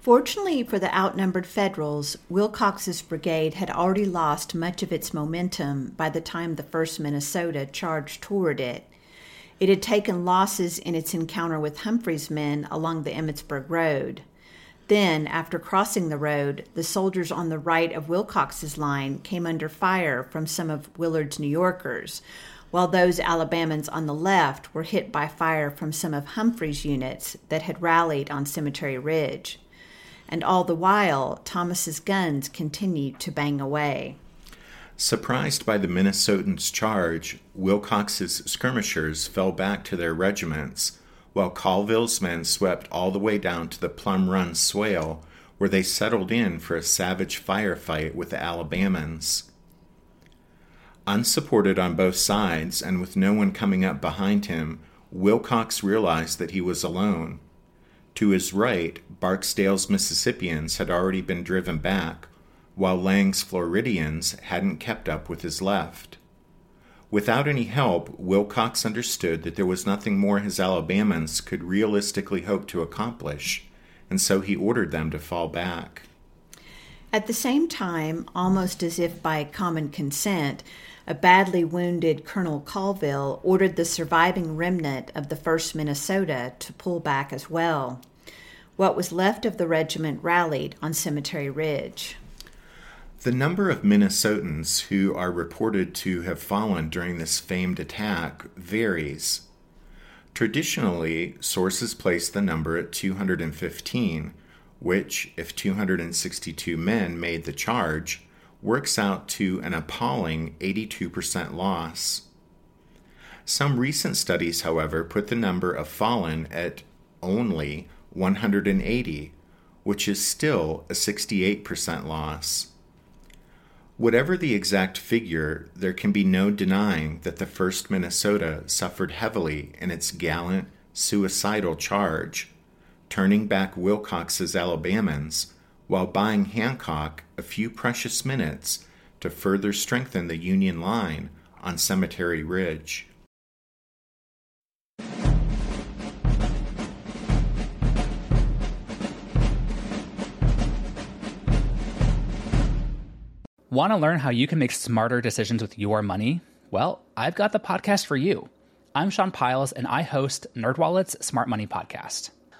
Fortunately 0.00 0.62
for 0.62 0.78
the 0.78 0.96
outnumbered 0.96 1.46
Federals, 1.46 2.16
Wilcox's 2.30 3.02
brigade 3.02 3.54
had 3.54 3.68
already 3.68 4.06
lost 4.06 4.54
much 4.54 4.82
of 4.82 4.92
its 4.92 5.12
momentum 5.12 5.92
by 5.96 6.08
the 6.08 6.20
time 6.20 6.54
the 6.54 6.62
1st 6.62 7.00
Minnesota 7.00 7.66
charged 7.66 8.22
toward 8.22 8.60
it. 8.60 8.84
It 9.60 9.68
had 9.68 9.82
taken 9.82 10.24
losses 10.24 10.78
in 10.78 10.94
its 10.94 11.14
encounter 11.14 11.58
with 11.58 11.80
Humphreys' 11.80 12.30
men 12.30 12.66
along 12.70 13.02
the 13.02 13.10
Emmitsburg 13.10 13.68
Road. 13.68 14.22
Then, 14.86 15.26
after 15.26 15.58
crossing 15.58 16.08
the 16.08 16.16
road, 16.16 16.64
the 16.72 16.82
soldiers 16.82 17.30
on 17.30 17.50
the 17.50 17.58
right 17.58 17.92
of 17.92 18.08
Wilcox's 18.08 18.78
line 18.78 19.18
came 19.18 19.46
under 19.46 19.68
fire 19.68 20.22
from 20.22 20.46
some 20.46 20.70
of 20.70 20.96
Willard's 20.96 21.38
New 21.38 21.48
Yorkers, 21.48 22.22
while 22.70 22.88
those 22.88 23.18
Alabamans 23.18 23.88
on 23.90 24.06
the 24.06 24.14
left 24.14 24.74
were 24.74 24.82
hit 24.82 25.10
by 25.10 25.26
fire 25.26 25.70
from 25.70 25.92
some 25.92 26.12
of 26.12 26.26
Humphreys' 26.26 26.84
units 26.84 27.36
that 27.48 27.62
had 27.62 27.80
rallied 27.80 28.30
on 28.30 28.44
Cemetery 28.44 28.98
Ridge. 28.98 29.58
And 30.28 30.44
all 30.44 30.64
the 30.64 30.74
while, 30.74 31.40
Thomas's 31.44 32.00
guns 32.00 32.48
continued 32.48 33.18
to 33.20 33.30
bang 33.30 33.60
away. 33.60 34.16
Surprised 34.96 35.64
by 35.64 35.78
the 35.78 35.88
Minnesotans' 35.88 36.72
charge, 36.72 37.38
Wilcox's 37.54 38.42
skirmishers 38.46 39.26
fell 39.26 39.52
back 39.52 39.84
to 39.84 39.96
their 39.96 40.12
regiments, 40.12 40.98
while 41.32 41.50
Colville's 41.50 42.20
men 42.20 42.44
swept 42.44 42.88
all 42.90 43.10
the 43.10 43.18
way 43.18 43.38
down 43.38 43.68
to 43.68 43.80
the 43.80 43.88
Plum 43.88 44.28
Run 44.28 44.54
swale, 44.54 45.24
where 45.56 45.70
they 45.70 45.82
settled 45.82 46.32
in 46.32 46.58
for 46.58 46.76
a 46.76 46.82
savage 46.82 47.42
firefight 47.42 48.14
with 48.14 48.30
the 48.30 48.36
Alabamans. 48.36 49.47
Unsupported 51.10 51.78
on 51.78 51.94
both 51.94 52.16
sides 52.16 52.82
and 52.82 53.00
with 53.00 53.16
no 53.16 53.32
one 53.32 53.50
coming 53.50 53.82
up 53.82 53.98
behind 53.98 54.44
him, 54.44 54.78
Wilcox 55.10 55.82
realized 55.82 56.38
that 56.38 56.50
he 56.50 56.60
was 56.60 56.84
alone. 56.84 57.40
To 58.16 58.28
his 58.28 58.52
right, 58.52 59.00
Barksdale's 59.18 59.88
Mississippians 59.88 60.76
had 60.76 60.90
already 60.90 61.22
been 61.22 61.42
driven 61.42 61.78
back, 61.78 62.28
while 62.74 63.00
Lang's 63.00 63.42
Floridians 63.42 64.38
hadn't 64.40 64.80
kept 64.80 65.08
up 65.08 65.30
with 65.30 65.40
his 65.40 65.62
left. 65.62 66.18
Without 67.10 67.48
any 67.48 67.64
help, 67.64 68.14
Wilcox 68.18 68.84
understood 68.84 69.44
that 69.44 69.56
there 69.56 69.64
was 69.64 69.86
nothing 69.86 70.18
more 70.18 70.40
his 70.40 70.58
Alabamans 70.58 71.42
could 71.42 71.64
realistically 71.64 72.42
hope 72.42 72.66
to 72.66 72.82
accomplish, 72.82 73.64
and 74.10 74.20
so 74.20 74.42
he 74.42 74.54
ordered 74.54 74.90
them 74.90 75.10
to 75.12 75.18
fall 75.18 75.48
back. 75.48 76.02
At 77.10 77.26
the 77.26 77.32
same 77.32 77.66
time, 77.66 78.26
almost 78.34 78.82
as 78.82 78.98
if 78.98 79.22
by 79.22 79.44
common 79.44 79.88
consent, 79.88 80.62
a 81.08 81.14
badly 81.14 81.64
wounded 81.64 82.26
Colonel 82.26 82.60
Colville 82.60 83.40
ordered 83.42 83.76
the 83.76 83.84
surviving 83.86 84.56
remnant 84.56 85.10
of 85.14 85.30
the 85.30 85.36
1st 85.36 85.74
Minnesota 85.74 86.52
to 86.58 86.72
pull 86.74 87.00
back 87.00 87.32
as 87.32 87.48
well. 87.48 88.02
What 88.76 88.94
was 88.94 89.10
left 89.10 89.46
of 89.46 89.56
the 89.56 89.66
regiment 89.66 90.22
rallied 90.22 90.76
on 90.82 90.92
Cemetery 90.92 91.48
Ridge. 91.48 92.16
The 93.22 93.32
number 93.32 93.70
of 93.70 93.82
Minnesotans 93.82 94.88
who 94.88 95.14
are 95.14 95.32
reported 95.32 95.94
to 95.96 96.20
have 96.22 96.42
fallen 96.42 96.90
during 96.90 97.16
this 97.16 97.40
famed 97.40 97.80
attack 97.80 98.44
varies. 98.54 99.40
Traditionally, 100.34 101.36
sources 101.40 101.94
place 101.94 102.28
the 102.28 102.42
number 102.42 102.76
at 102.76 102.92
215, 102.92 104.34
which, 104.78 105.32
if 105.38 105.56
262 105.56 106.76
men 106.76 107.18
made 107.18 107.44
the 107.44 107.52
charge, 107.54 108.27
works 108.62 108.98
out 108.98 109.28
to 109.28 109.60
an 109.60 109.74
appalling 109.74 110.56
82% 110.60 111.54
loss. 111.54 112.22
Some 113.44 113.78
recent 113.78 114.16
studies, 114.16 114.62
however, 114.62 115.04
put 115.04 115.28
the 115.28 115.34
number 115.34 115.72
of 115.72 115.88
fallen 115.88 116.46
at 116.50 116.82
only 117.22 117.88
180, 118.10 119.32
which 119.84 120.08
is 120.08 120.26
still 120.26 120.84
a 120.90 120.92
68% 120.92 122.04
loss. 122.04 122.72
Whatever 123.96 124.36
the 124.36 124.54
exact 124.54 124.96
figure, 124.98 125.68
there 125.74 125.92
can 125.92 126.12
be 126.12 126.24
no 126.24 126.50
denying 126.50 127.20
that 127.22 127.36
the 127.36 127.46
1st 127.46 127.90
Minnesota 127.90 128.62
suffered 128.66 129.12
heavily 129.12 129.72
in 129.80 129.90
its 129.90 130.10
gallant, 130.10 130.68
suicidal 130.92 131.74
charge, 131.74 132.50
turning 133.08 133.46
back 133.46 133.76
Wilcox's 133.76 134.54
Alabamans 134.54 135.52
while 135.88 136.06
buying 136.06 136.44
Hancock 136.44 137.24
a 137.36 137.42
few 137.42 137.68
precious 137.70 138.24
minutes 138.24 138.86
to 139.20 139.30
further 139.30 139.72
strengthen 139.72 140.28
the 140.28 140.36
Union 140.36 140.80
line 140.80 141.30
on 141.62 141.78
Cemetery 141.78 142.44
Ridge. 142.44 143.06
Want 153.70 153.92
to 153.92 153.96
learn 153.96 154.18
how 154.18 154.30
you 154.30 154.46
can 154.46 154.58
make 154.58 154.72
smarter 154.72 155.20
decisions 155.20 155.60
with 155.60 155.78
your 155.78 156.02
money? 156.02 156.40
Well, 156.70 157.02
I've 157.16 157.34
got 157.34 157.52
the 157.52 157.60
podcast 157.60 158.06
for 158.06 158.16
you. 158.16 158.48
I'm 158.94 159.10
Sean 159.10 159.30
Pyles, 159.30 159.72
and 159.72 159.86
I 159.86 160.02
host 160.02 160.46
NerdWallet's 160.56 161.24
Smart 161.24 161.48
Money 161.48 161.66
Podcast. 161.66 162.30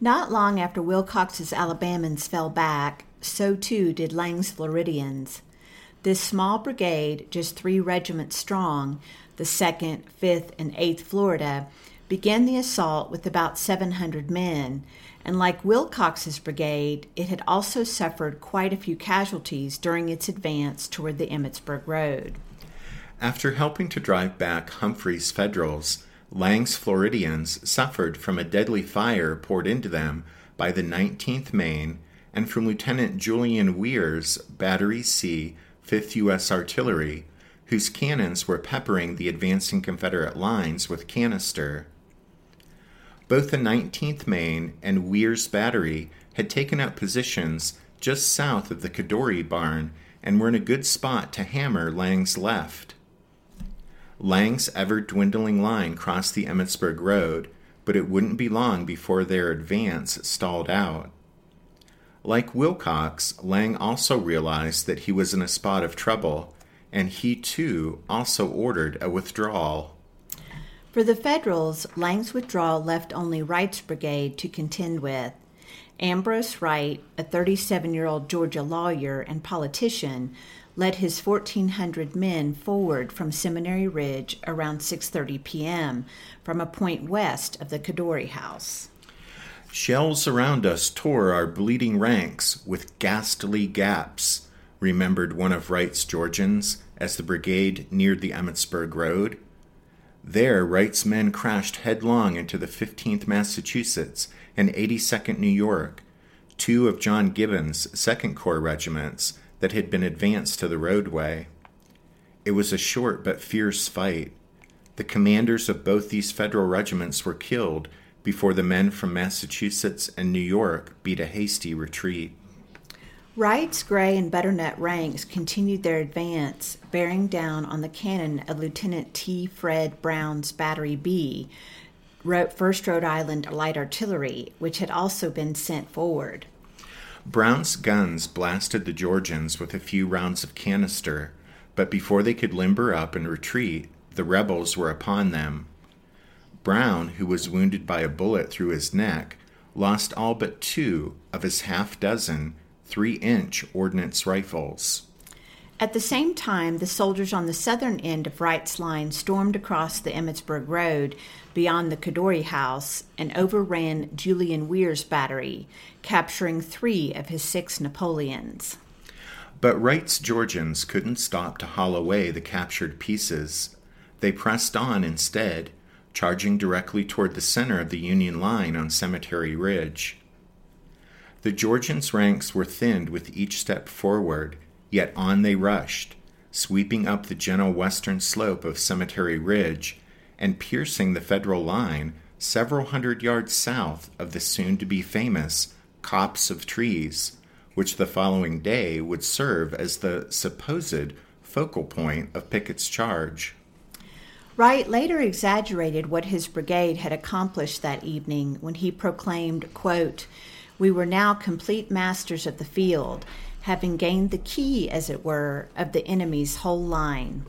Not 0.00 0.30
long 0.30 0.60
after 0.60 0.80
Wilcox's 0.80 1.52
Alabamans 1.52 2.28
fell 2.28 2.50
back, 2.50 3.04
so 3.20 3.56
too 3.56 3.92
did 3.92 4.12
Lang's 4.12 4.50
Floridians. 4.50 5.42
This 6.04 6.20
small 6.20 6.58
brigade, 6.58 7.26
just 7.30 7.56
three 7.56 7.80
regiments 7.80 8.36
strong, 8.36 9.00
the 9.36 9.44
2nd, 9.44 10.02
5th, 10.22 10.50
and 10.56 10.72
8th 10.76 11.00
Florida, 11.00 11.66
began 12.08 12.46
the 12.46 12.56
assault 12.56 13.10
with 13.10 13.26
about 13.26 13.58
700 13.58 14.30
men, 14.30 14.84
and 15.24 15.36
like 15.36 15.64
Wilcox's 15.64 16.38
brigade, 16.38 17.08
it 17.16 17.28
had 17.28 17.42
also 17.46 17.82
suffered 17.82 18.40
quite 18.40 18.72
a 18.72 18.76
few 18.76 18.94
casualties 18.94 19.76
during 19.76 20.08
its 20.08 20.28
advance 20.28 20.86
toward 20.86 21.18
the 21.18 21.26
Emmitsburg 21.26 21.82
Road. 21.86 22.36
After 23.20 23.52
helping 23.52 23.88
to 23.88 24.00
drive 24.00 24.38
back 24.38 24.70
Humphreys' 24.70 25.32
Federals, 25.32 26.04
Lang's 26.30 26.76
Floridians 26.76 27.68
suffered 27.68 28.18
from 28.18 28.38
a 28.38 28.44
deadly 28.44 28.82
fire 28.82 29.34
poured 29.34 29.66
into 29.66 29.88
them 29.88 30.24
by 30.56 30.70
the 30.70 30.82
19th 30.82 31.52
Maine 31.52 31.98
and 32.34 32.50
from 32.50 32.66
Lieutenant 32.66 33.16
Julian 33.16 33.78
Weir's 33.78 34.36
Battery 34.38 35.02
C, 35.02 35.56
5th 35.86 36.16
U.S. 36.16 36.52
Artillery, 36.52 37.24
whose 37.66 37.88
cannons 37.88 38.46
were 38.46 38.58
peppering 38.58 39.16
the 39.16 39.28
advancing 39.28 39.80
Confederate 39.80 40.36
lines 40.36 40.88
with 40.88 41.06
canister. 41.06 41.86
Both 43.26 43.50
the 43.50 43.56
19th 43.56 44.26
Maine 44.26 44.74
and 44.82 45.08
Weir's 45.08 45.48
Battery 45.48 46.10
had 46.34 46.50
taken 46.50 46.78
up 46.80 46.96
positions 46.96 47.78
just 48.00 48.32
south 48.32 48.70
of 48.70 48.82
the 48.82 48.90
Codori 48.90 49.46
barn 49.46 49.92
and 50.22 50.38
were 50.38 50.48
in 50.48 50.54
a 50.54 50.60
good 50.60 50.84
spot 50.84 51.32
to 51.34 51.42
hammer 51.42 51.90
Lang's 51.90 52.36
left. 52.36 52.94
Lang's 54.20 54.68
ever 54.70 55.00
dwindling 55.00 55.62
line 55.62 55.94
crossed 55.94 56.34
the 56.34 56.46
Emmitsburg 56.46 57.00
Road, 57.00 57.48
but 57.84 57.96
it 57.96 58.08
wouldn't 58.08 58.36
be 58.36 58.48
long 58.48 58.84
before 58.84 59.24
their 59.24 59.50
advance 59.50 60.18
stalled 60.26 60.68
out. 60.68 61.10
Like 62.24 62.54
Wilcox, 62.54 63.34
Lang 63.42 63.76
also 63.76 64.18
realized 64.18 64.86
that 64.86 65.00
he 65.00 65.12
was 65.12 65.32
in 65.32 65.40
a 65.40 65.48
spot 65.48 65.84
of 65.84 65.96
trouble, 65.96 66.54
and 66.92 67.08
he 67.08 67.36
too 67.36 68.02
also 68.08 68.48
ordered 68.48 68.98
a 69.00 69.08
withdrawal. 69.08 69.96
For 70.90 71.04
the 71.04 71.14
Federals, 71.14 71.86
Lang's 71.96 72.34
withdrawal 72.34 72.82
left 72.82 73.14
only 73.14 73.40
Wright's 73.40 73.80
brigade 73.80 74.36
to 74.38 74.48
contend 74.48 75.00
with. 75.00 75.32
Ambrose 76.00 76.60
Wright, 76.60 77.02
a 77.16 77.22
37 77.22 77.94
year 77.94 78.06
old 78.06 78.28
Georgia 78.28 78.62
lawyer 78.62 79.20
and 79.20 79.42
politician, 79.42 80.34
led 80.78 80.94
his 80.94 81.26
1400 81.26 82.14
men 82.14 82.54
forward 82.54 83.12
from 83.12 83.32
Seminary 83.32 83.88
Ridge 83.88 84.38
around 84.46 84.78
6:30 84.78 85.42
p.m. 85.42 86.06
from 86.44 86.60
a 86.60 86.66
point 86.66 87.10
west 87.10 87.60
of 87.60 87.68
the 87.68 87.80
Codori 87.80 88.28
House. 88.28 88.88
Shells 89.72 90.28
around 90.28 90.64
us 90.64 90.88
tore 90.88 91.32
our 91.32 91.48
bleeding 91.48 91.98
ranks 91.98 92.64
with 92.64 92.96
ghastly 93.00 93.66
gaps, 93.66 94.46
remembered 94.78 95.32
one 95.32 95.50
of 95.50 95.68
Wright's 95.68 96.04
Georgians 96.04 96.80
as 96.96 97.16
the 97.16 97.24
brigade 97.24 97.88
neared 97.90 98.20
the 98.20 98.30
Emmitsburg 98.30 98.94
Road. 98.94 99.36
There, 100.22 100.64
Wright's 100.64 101.04
men 101.04 101.32
crashed 101.32 101.78
headlong 101.78 102.36
into 102.36 102.56
the 102.56 102.68
15th 102.68 103.26
Massachusetts 103.26 104.28
and 104.56 104.72
82nd 104.72 105.38
New 105.38 105.48
York, 105.48 106.04
two 106.56 106.86
of 106.86 107.00
John 107.00 107.30
Gibbon's 107.30 107.88
2nd 107.88 108.36
Corps 108.36 108.60
regiments 108.60 109.37
that 109.60 109.72
had 109.72 109.90
been 109.90 110.02
advanced 110.02 110.58
to 110.58 110.68
the 110.68 110.78
roadway. 110.78 111.46
It 112.44 112.52
was 112.52 112.72
a 112.72 112.78
short 112.78 113.24
but 113.24 113.40
fierce 113.40 113.88
fight. 113.88 114.32
The 114.96 115.04
commanders 115.04 115.68
of 115.68 115.84
both 115.84 116.10
these 116.10 116.32
federal 116.32 116.66
regiments 116.66 117.24
were 117.24 117.34
killed 117.34 117.88
before 118.22 118.54
the 118.54 118.62
men 118.62 118.90
from 118.90 119.12
Massachusetts 119.12 120.10
and 120.16 120.32
New 120.32 120.38
York 120.40 120.94
beat 121.02 121.20
a 121.20 121.26
hasty 121.26 121.74
retreat. 121.74 122.32
Wright's 123.36 123.84
gray 123.84 124.16
and 124.16 124.32
butternut 124.32 124.76
ranks 124.80 125.24
continued 125.24 125.84
their 125.84 125.98
advance, 125.98 126.76
bearing 126.90 127.28
down 127.28 127.64
on 127.64 127.82
the 127.82 127.88
cannon 127.88 128.40
of 128.48 128.58
Lieutenant 128.58 129.14
T. 129.14 129.46
Fred 129.46 130.02
Brown's 130.02 130.50
Battery 130.50 130.96
B, 130.96 131.48
1st 132.24 132.86
Rhode 132.88 133.04
Island 133.04 133.50
Light 133.52 133.76
Artillery, 133.76 134.52
which 134.58 134.78
had 134.78 134.90
also 134.90 135.30
been 135.30 135.54
sent 135.54 135.88
forward. 135.90 136.46
Brown's 137.30 137.76
guns 137.76 138.26
blasted 138.26 138.86
the 138.86 138.92
Georgians 138.94 139.60
with 139.60 139.74
a 139.74 139.78
few 139.78 140.06
rounds 140.06 140.42
of 140.42 140.54
canister, 140.54 141.34
but 141.74 141.90
before 141.90 142.22
they 142.22 142.32
could 142.32 142.54
limber 142.54 142.94
up 142.94 143.14
and 143.14 143.28
retreat, 143.28 143.90
the 144.14 144.24
rebels 144.24 144.78
were 144.78 144.88
upon 144.88 145.30
them. 145.30 145.66
Brown, 146.64 147.08
who 147.08 147.26
was 147.26 147.50
wounded 147.50 147.86
by 147.86 148.00
a 148.00 148.08
bullet 148.08 148.50
through 148.50 148.68
his 148.68 148.94
neck, 148.94 149.36
lost 149.74 150.14
all 150.14 150.34
but 150.34 150.62
two 150.62 151.16
of 151.30 151.42
his 151.42 151.62
half 151.62 152.00
dozen 152.00 152.54
three 152.86 153.16
inch 153.16 153.62
ordnance 153.74 154.24
rifles. 154.26 155.07
At 155.80 155.92
the 155.92 156.00
same 156.00 156.34
time, 156.34 156.78
the 156.78 156.86
soldiers 156.86 157.32
on 157.32 157.46
the 157.46 157.54
southern 157.54 158.00
end 158.00 158.26
of 158.26 158.40
Wright's 158.40 158.80
line 158.80 159.12
stormed 159.12 159.54
across 159.54 160.00
the 160.00 160.10
Emmitsburg 160.10 160.66
Road 160.66 161.14
beyond 161.54 161.92
the 161.92 161.96
Codori 161.96 162.42
House 162.42 163.04
and 163.16 163.36
overran 163.36 164.10
Julian 164.16 164.66
Weir's 164.66 165.04
battery, 165.04 165.68
capturing 166.02 166.60
three 166.60 167.12
of 167.14 167.28
his 167.28 167.44
six 167.44 167.80
Napoleons. 167.80 168.78
But 169.60 169.80
Wright's 169.80 170.18
Georgians 170.18 170.84
couldn't 170.84 171.16
stop 171.16 171.58
to 171.58 171.66
haul 171.66 171.94
away 171.94 172.32
the 172.32 172.40
captured 172.40 172.98
pieces. 172.98 173.76
They 174.18 174.32
pressed 174.32 174.76
on 174.76 175.04
instead, 175.04 175.70
charging 176.12 176.58
directly 176.58 177.04
toward 177.04 177.36
the 177.36 177.40
center 177.40 177.80
of 177.80 177.90
the 177.90 177.98
Union 177.98 178.40
line 178.40 178.74
on 178.74 178.90
Cemetery 178.90 179.54
Ridge. 179.54 180.18
The 181.42 181.52
Georgians' 181.52 182.12
ranks 182.12 182.52
were 182.52 182.64
thinned 182.64 183.10
with 183.10 183.36
each 183.36 183.60
step 183.60 183.88
forward 183.88 184.56
Yet 184.90 185.12
on 185.16 185.42
they 185.42 185.54
rushed, 185.54 186.16
sweeping 186.50 187.06
up 187.06 187.26
the 187.26 187.34
gentle 187.34 187.72
western 187.72 188.20
slope 188.20 188.64
of 188.64 188.78
Cemetery 188.78 189.38
Ridge 189.38 189.98
and 190.38 190.58
piercing 190.58 191.14
the 191.14 191.20
federal 191.20 191.64
line 191.64 192.14
several 192.38 192.86
hundred 192.86 193.22
yards 193.22 193.52
south 193.52 194.10
of 194.18 194.32
the 194.32 194.40
soon 194.40 194.76
to 194.78 194.86
be 194.86 195.02
famous 195.02 195.74
copse 196.02 196.50
of 196.50 196.64
trees, 196.64 197.36
which 197.74 197.96
the 197.96 198.06
following 198.06 198.60
day 198.60 199.00
would 199.00 199.24
serve 199.24 199.74
as 199.74 199.98
the 199.98 200.26
supposed 200.30 201.12
focal 201.42 201.84
point 201.84 202.30
of 202.34 202.50
Pickett's 202.50 202.88
charge. 202.88 203.54
Wright 204.56 204.88
later 204.88 205.20
exaggerated 205.20 206.06
what 206.06 206.26
his 206.26 206.48
brigade 206.48 206.96
had 206.96 207.12
accomplished 207.12 207.82
that 207.82 208.02
evening 208.02 208.58
when 208.60 208.74
he 208.74 208.90
proclaimed, 208.90 209.72
quote, 209.74 210.26
We 210.78 210.90
were 210.90 211.06
now 211.06 211.34
complete 211.34 211.90
masters 211.90 212.46
of 212.46 212.58
the 212.58 212.64
field 212.64 213.24
having 213.62 213.96
gained 213.96 214.30
the 214.30 214.38
key, 214.38 214.90
as 214.90 215.10
it 215.10 215.24
were, 215.24 215.68
of 215.76 215.92
the 215.92 216.06
enemy's 216.06 216.56
whole 216.56 216.82
line. 216.82 217.44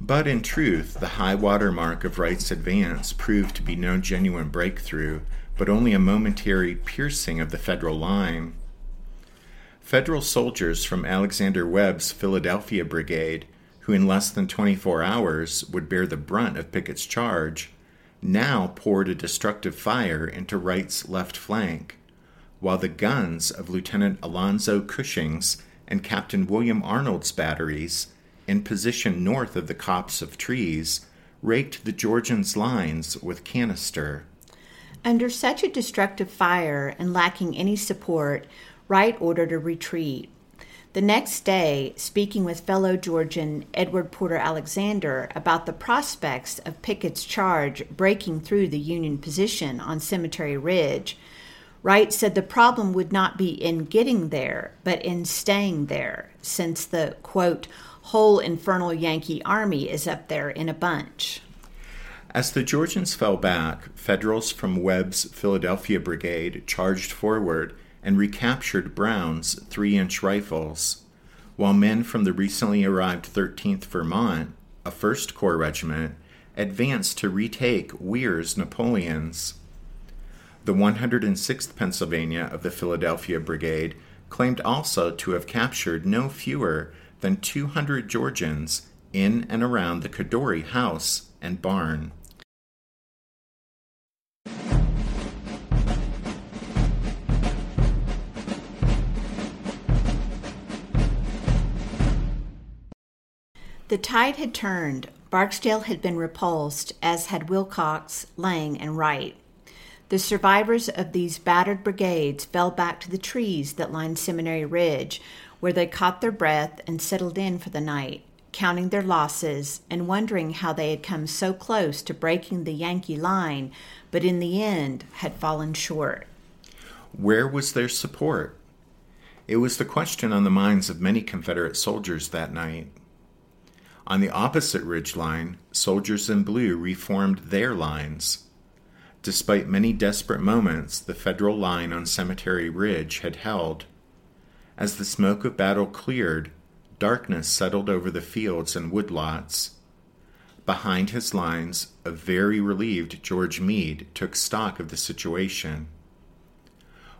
But 0.00 0.26
in 0.26 0.42
truth, 0.42 1.00
the 1.00 1.16
high 1.16 1.34
water 1.34 1.70
mark 1.70 2.04
of 2.04 2.18
Wright's 2.18 2.50
advance 2.50 3.12
proved 3.12 3.56
to 3.56 3.62
be 3.62 3.76
no 3.76 3.98
genuine 3.98 4.48
breakthrough, 4.48 5.20
but 5.56 5.68
only 5.68 5.92
a 5.92 5.98
momentary 5.98 6.74
piercing 6.74 7.40
of 7.40 7.50
the 7.50 7.58
Federal 7.58 7.96
line. 7.96 8.54
Federal 9.80 10.20
soldiers 10.20 10.84
from 10.84 11.04
Alexander 11.04 11.66
Webb's 11.66 12.10
Philadelphia 12.10 12.84
Brigade, 12.84 13.46
who 13.80 13.92
in 13.92 14.06
less 14.06 14.30
than 14.30 14.48
24 14.48 15.02
hours 15.02 15.64
would 15.66 15.88
bear 15.88 16.06
the 16.06 16.16
brunt 16.16 16.56
of 16.56 16.72
Pickett's 16.72 17.06
charge, 17.06 17.70
now 18.22 18.72
poured 18.74 19.08
a 19.08 19.14
destructive 19.14 19.74
fire 19.74 20.26
into 20.26 20.56
Wright's 20.56 21.08
left 21.08 21.36
flank, 21.36 21.98
while 22.64 22.78
the 22.78 22.88
guns 22.88 23.50
of 23.50 23.68
Lieutenant 23.68 24.18
Alonzo 24.22 24.80
Cushing's 24.80 25.58
and 25.86 26.02
Captain 26.02 26.46
William 26.46 26.82
Arnold's 26.82 27.30
batteries, 27.30 28.06
in 28.48 28.62
position 28.62 29.22
north 29.22 29.54
of 29.54 29.66
the 29.66 29.74
copse 29.74 30.22
of 30.22 30.38
trees, 30.38 31.04
raked 31.42 31.84
the 31.84 31.92
Georgians' 31.92 32.56
lines 32.56 33.18
with 33.18 33.44
canister. 33.44 34.24
Under 35.04 35.28
such 35.28 35.62
a 35.62 35.68
destructive 35.68 36.30
fire 36.30 36.94
and 36.98 37.12
lacking 37.12 37.54
any 37.54 37.76
support, 37.76 38.46
Wright 38.88 39.14
ordered 39.20 39.52
a 39.52 39.58
retreat. 39.58 40.30
The 40.94 41.02
next 41.02 41.40
day, 41.40 41.92
speaking 41.96 42.44
with 42.44 42.60
fellow 42.60 42.96
Georgian 42.96 43.66
Edward 43.74 44.10
Porter 44.10 44.36
Alexander 44.36 45.28
about 45.34 45.66
the 45.66 45.74
prospects 45.74 46.60
of 46.60 46.80
Pickett's 46.80 47.26
charge 47.26 47.86
breaking 47.90 48.40
through 48.40 48.68
the 48.68 48.78
Union 48.78 49.18
position 49.18 49.80
on 49.80 50.00
Cemetery 50.00 50.56
Ridge, 50.56 51.18
Wright 51.84 52.14
said 52.14 52.34
the 52.34 52.40
problem 52.40 52.94
would 52.94 53.12
not 53.12 53.36
be 53.36 53.50
in 53.50 53.84
getting 53.84 54.30
there, 54.30 54.72
but 54.84 55.04
in 55.04 55.26
staying 55.26 55.86
there, 55.86 56.30
since 56.40 56.86
the, 56.86 57.14
quote, 57.22 57.68
whole 58.04 58.38
infernal 58.38 58.94
Yankee 58.94 59.44
army 59.44 59.90
is 59.90 60.08
up 60.08 60.28
there 60.28 60.48
in 60.48 60.70
a 60.70 60.74
bunch. 60.74 61.42
As 62.30 62.52
the 62.52 62.62
Georgians 62.62 63.14
fell 63.14 63.36
back, 63.36 63.94
Federals 63.94 64.50
from 64.50 64.82
Webb's 64.82 65.24
Philadelphia 65.24 66.00
Brigade 66.00 66.66
charged 66.66 67.12
forward 67.12 67.76
and 68.02 68.16
recaptured 68.16 68.94
Brown's 68.94 69.62
3 69.64 69.98
inch 69.98 70.22
rifles, 70.22 71.02
while 71.56 71.74
men 71.74 72.02
from 72.02 72.24
the 72.24 72.32
recently 72.32 72.82
arrived 72.82 73.30
13th 73.30 73.84
Vermont, 73.84 74.54
a 74.86 74.90
1st 74.90 75.34
Corps 75.34 75.58
regiment, 75.58 76.14
advanced 76.56 77.18
to 77.18 77.28
retake 77.28 77.92
Weir's 78.00 78.56
Napoleons. 78.56 79.54
The 80.64 80.72
106th 80.72 81.76
Pennsylvania 81.76 82.48
of 82.50 82.62
the 82.62 82.70
Philadelphia 82.70 83.38
Brigade 83.38 83.96
claimed 84.30 84.62
also 84.62 85.10
to 85.10 85.32
have 85.32 85.46
captured 85.46 86.06
no 86.06 86.30
fewer 86.30 86.94
than 87.20 87.36
200 87.36 88.08
Georgians 88.08 88.88
in 89.12 89.46
and 89.50 89.62
around 89.62 90.02
the 90.02 90.08
Codori 90.08 90.64
house 90.64 91.28
and 91.42 91.60
barn. 91.60 92.12
The 103.88 103.98
tide 103.98 104.36
had 104.36 104.54
turned. 104.54 105.10
Barksdale 105.28 105.80
had 105.80 106.00
been 106.00 106.16
repulsed, 106.16 106.94
as 107.02 107.26
had 107.26 107.50
Wilcox, 107.50 108.28
Lang, 108.38 108.80
and 108.80 108.96
Wright. 108.96 109.36
The 110.10 110.18
survivors 110.18 110.88
of 110.90 111.12
these 111.12 111.38
battered 111.38 111.82
brigades 111.82 112.44
fell 112.44 112.70
back 112.70 113.00
to 113.00 113.10
the 113.10 113.18
trees 113.18 113.74
that 113.74 113.92
lined 113.92 114.18
Seminary 114.18 114.64
Ridge, 114.64 115.20
where 115.60 115.72
they 115.72 115.86
caught 115.86 116.20
their 116.20 116.30
breath 116.30 116.80
and 116.86 117.00
settled 117.00 117.38
in 117.38 117.58
for 117.58 117.70
the 117.70 117.80
night, 117.80 118.22
counting 118.52 118.90
their 118.90 119.02
losses 119.02 119.80
and 119.88 120.06
wondering 120.06 120.50
how 120.50 120.72
they 120.74 120.90
had 120.90 121.02
come 121.02 121.26
so 121.26 121.54
close 121.54 122.02
to 122.02 122.12
breaking 122.12 122.64
the 122.64 122.74
Yankee 122.74 123.16
line, 123.16 123.72
but 124.10 124.24
in 124.24 124.40
the 124.40 124.62
end 124.62 125.04
had 125.14 125.34
fallen 125.34 125.72
short. 125.72 126.26
Where 127.16 127.48
was 127.48 127.72
their 127.72 127.88
support? 127.88 128.58
It 129.48 129.56
was 129.56 129.78
the 129.78 129.84
question 129.84 130.32
on 130.32 130.44
the 130.44 130.50
minds 130.50 130.90
of 130.90 131.00
many 131.00 131.22
Confederate 131.22 131.76
soldiers 131.76 132.28
that 132.28 132.52
night. 132.52 132.88
On 134.06 134.20
the 134.20 134.30
opposite 134.30 134.82
ridge 134.82 135.16
line, 135.16 135.56
soldiers 135.72 136.28
in 136.28 136.44
blue 136.44 136.76
reformed 136.76 137.38
their 137.38 137.74
lines. 137.74 138.43
Despite 139.24 139.66
many 139.66 139.94
desperate 139.94 140.42
moments, 140.42 141.00
the 141.00 141.14
Federal 141.14 141.56
line 141.56 141.94
on 141.94 142.04
Cemetery 142.04 142.68
Ridge 142.68 143.20
had 143.20 143.36
held. 143.36 143.86
As 144.76 144.98
the 144.98 145.04
smoke 145.06 145.46
of 145.46 145.56
battle 145.56 145.86
cleared, 145.86 146.50
darkness 146.98 147.48
settled 147.48 147.88
over 147.88 148.10
the 148.10 148.20
fields 148.20 148.76
and 148.76 148.92
woodlots. 148.92 149.70
Behind 150.66 151.08
his 151.08 151.32
lines, 151.32 151.94
a 152.04 152.10
very 152.10 152.60
relieved 152.60 153.22
George 153.22 153.62
Meade 153.62 154.06
took 154.12 154.36
stock 154.36 154.78
of 154.78 154.90
the 154.90 154.96
situation. 154.96 155.88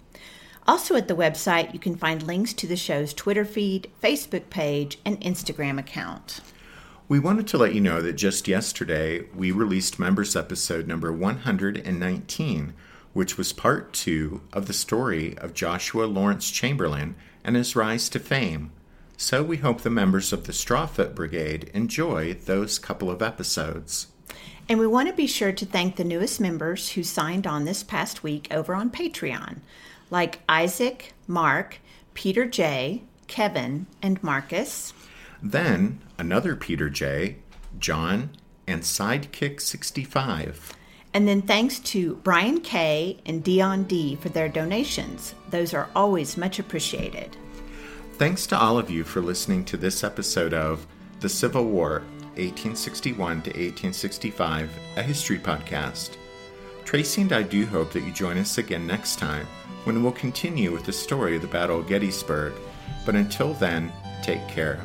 Also, 0.66 0.94
at 0.94 1.08
the 1.08 1.16
website, 1.16 1.72
you 1.72 1.78
can 1.78 1.96
find 1.96 2.22
links 2.22 2.52
to 2.52 2.66
the 2.66 2.76
show's 2.76 3.14
Twitter 3.14 3.44
feed, 3.44 3.90
Facebook 4.02 4.50
page, 4.50 4.98
and 5.04 5.20
Instagram 5.20 5.78
account. 5.78 6.40
We 7.08 7.18
wanted 7.18 7.46
to 7.48 7.58
let 7.58 7.74
you 7.74 7.80
know 7.80 8.00
that 8.02 8.12
just 8.12 8.46
yesterday 8.46 9.24
we 9.34 9.50
released 9.50 9.98
members 9.98 10.36
episode 10.36 10.86
number 10.86 11.12
119, 11.12 12.74
which 13.12 13.36
was 13.36 13.52
part 13.52 13.92
two 13.92 14.40
of 14.52 14.66
the 14.66 14.72
story 14.72 15.36
of 15.38 15.54
Joshua 15.54 16.04
Lawrence 16.04 16.50
Chamberlain 16.50 17.14
and 17.44 17.56
his 17.56 17.76
rise 17.76 18.08
to 18.10 18.18
fame. 18.18 18.72
So 19.16 19.42
we 19.42 19.58
hope 19.58 19.82
the 19.82 19.90
members 19.90 20.32
of 20.32 20.46
the 20.46 20.52
Strawfoot 20.52 21.14
Brigade 21.14 21.70
enjoy 21.74 22.34
those 22.34 22.78
couple 22.78 23.10
of 23.10 23.22
episodes. 23.22 24.08
And 24.68 24.78
we 24.78 24.86
want 24.86 25.08
to 25.08 25.14
be 25.14 25.26
sure 25.26 25.52
to 25.52 25.66
thank 25.66 25.96
the 25.96 26.04
newest 26.04 26.40
members 26.40 26.90
who 26.90 27.02
signed 27.02 27.46
on 27.46 27.64
this 27.64 27.82
past 27.82 28.22
week 28.22 28.48
over 28.50 28.74
on 28.74 28.90
Patreon, 28.90 29.58
like 30.10 30.40
Isaac, 30.48 31.12
Mark, 31.26 31.78
Peter 32.14 32.46
J., 32.46 33.02
Kevin, 33.26 33.86
and 34.00 34.22
Marcus. 34.22 34.92
Then 35.42 36.00
another 36.18 36.54
Peter 36.56 36.88
J., 36.88 37.36
John, 37.78 38.30
and 38.66 38.82
Sidekick 38.82 39.60
65. 39.60 40.74
And 41.14 41.28
then 41.28 41.42
thanks 41.42 41.78
to 41.80 42.16
Brian 42.16 42.60
K. 42.60 43.18
and 43.26 43.44
Dion 43.44 43.84
D. 43.84 44.16
for 44.16 44.30
their 44.30 44.48
donations. 44.48 45.34
Those 45.50 45.74
are 45.74 45.90
always 45.94 46.36
much 46.36 46.58
appreciated. 46.58 47.36
Thanks 48.14 48.46
to 48.46 48.58
all 48.58 48.78
of 48.78 48.90
you 48.90 49.04
for 49.04 49.20
listening 49.20 49.64
to 49.66 49.76
this 49.76 50.04
episode 50.04 50.54
of 50.54 50.86
The 51.20 51.28
Civil 51.28 51.64
War 51.64 52.02
1861 52.36 53.42
to 53.42 53.50
1865, 53.50 54.70
a 54.96 55.02
history 55.02 55.38
podcast. 55.38 56.16
Tracy 56.84 57.22
and 57.22 57.32
I 57.32 57.42
do 57.42 57.66
hope 57.66 57.92
that 57.92 58.04
you 58.04 58.12
join 58.12 58.38
us 58.38 58.58
again 58.58 58.86
next 58.86 59.18
time 59.18 59.46
when 59.84 60.02
we'll 60.02 60.12
continue 60.12 60.72
with 60.72 60.84
the 60.84 60.92
story 60.92 61.36
of 61.36 61.42
the 61.42 61.48
Battle 61.48 61.80
of 61.80 61.88
Gettysburg. 61.88 62.54
But 63.04 63.16
until 63.16 63.54
then, 63.54 63.92
take 64.22 64.46
care. 64.48 64.80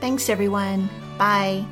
Thanks, 0.00 0.28
everyone. 0.28 0.88
Bye. 1.18 1.64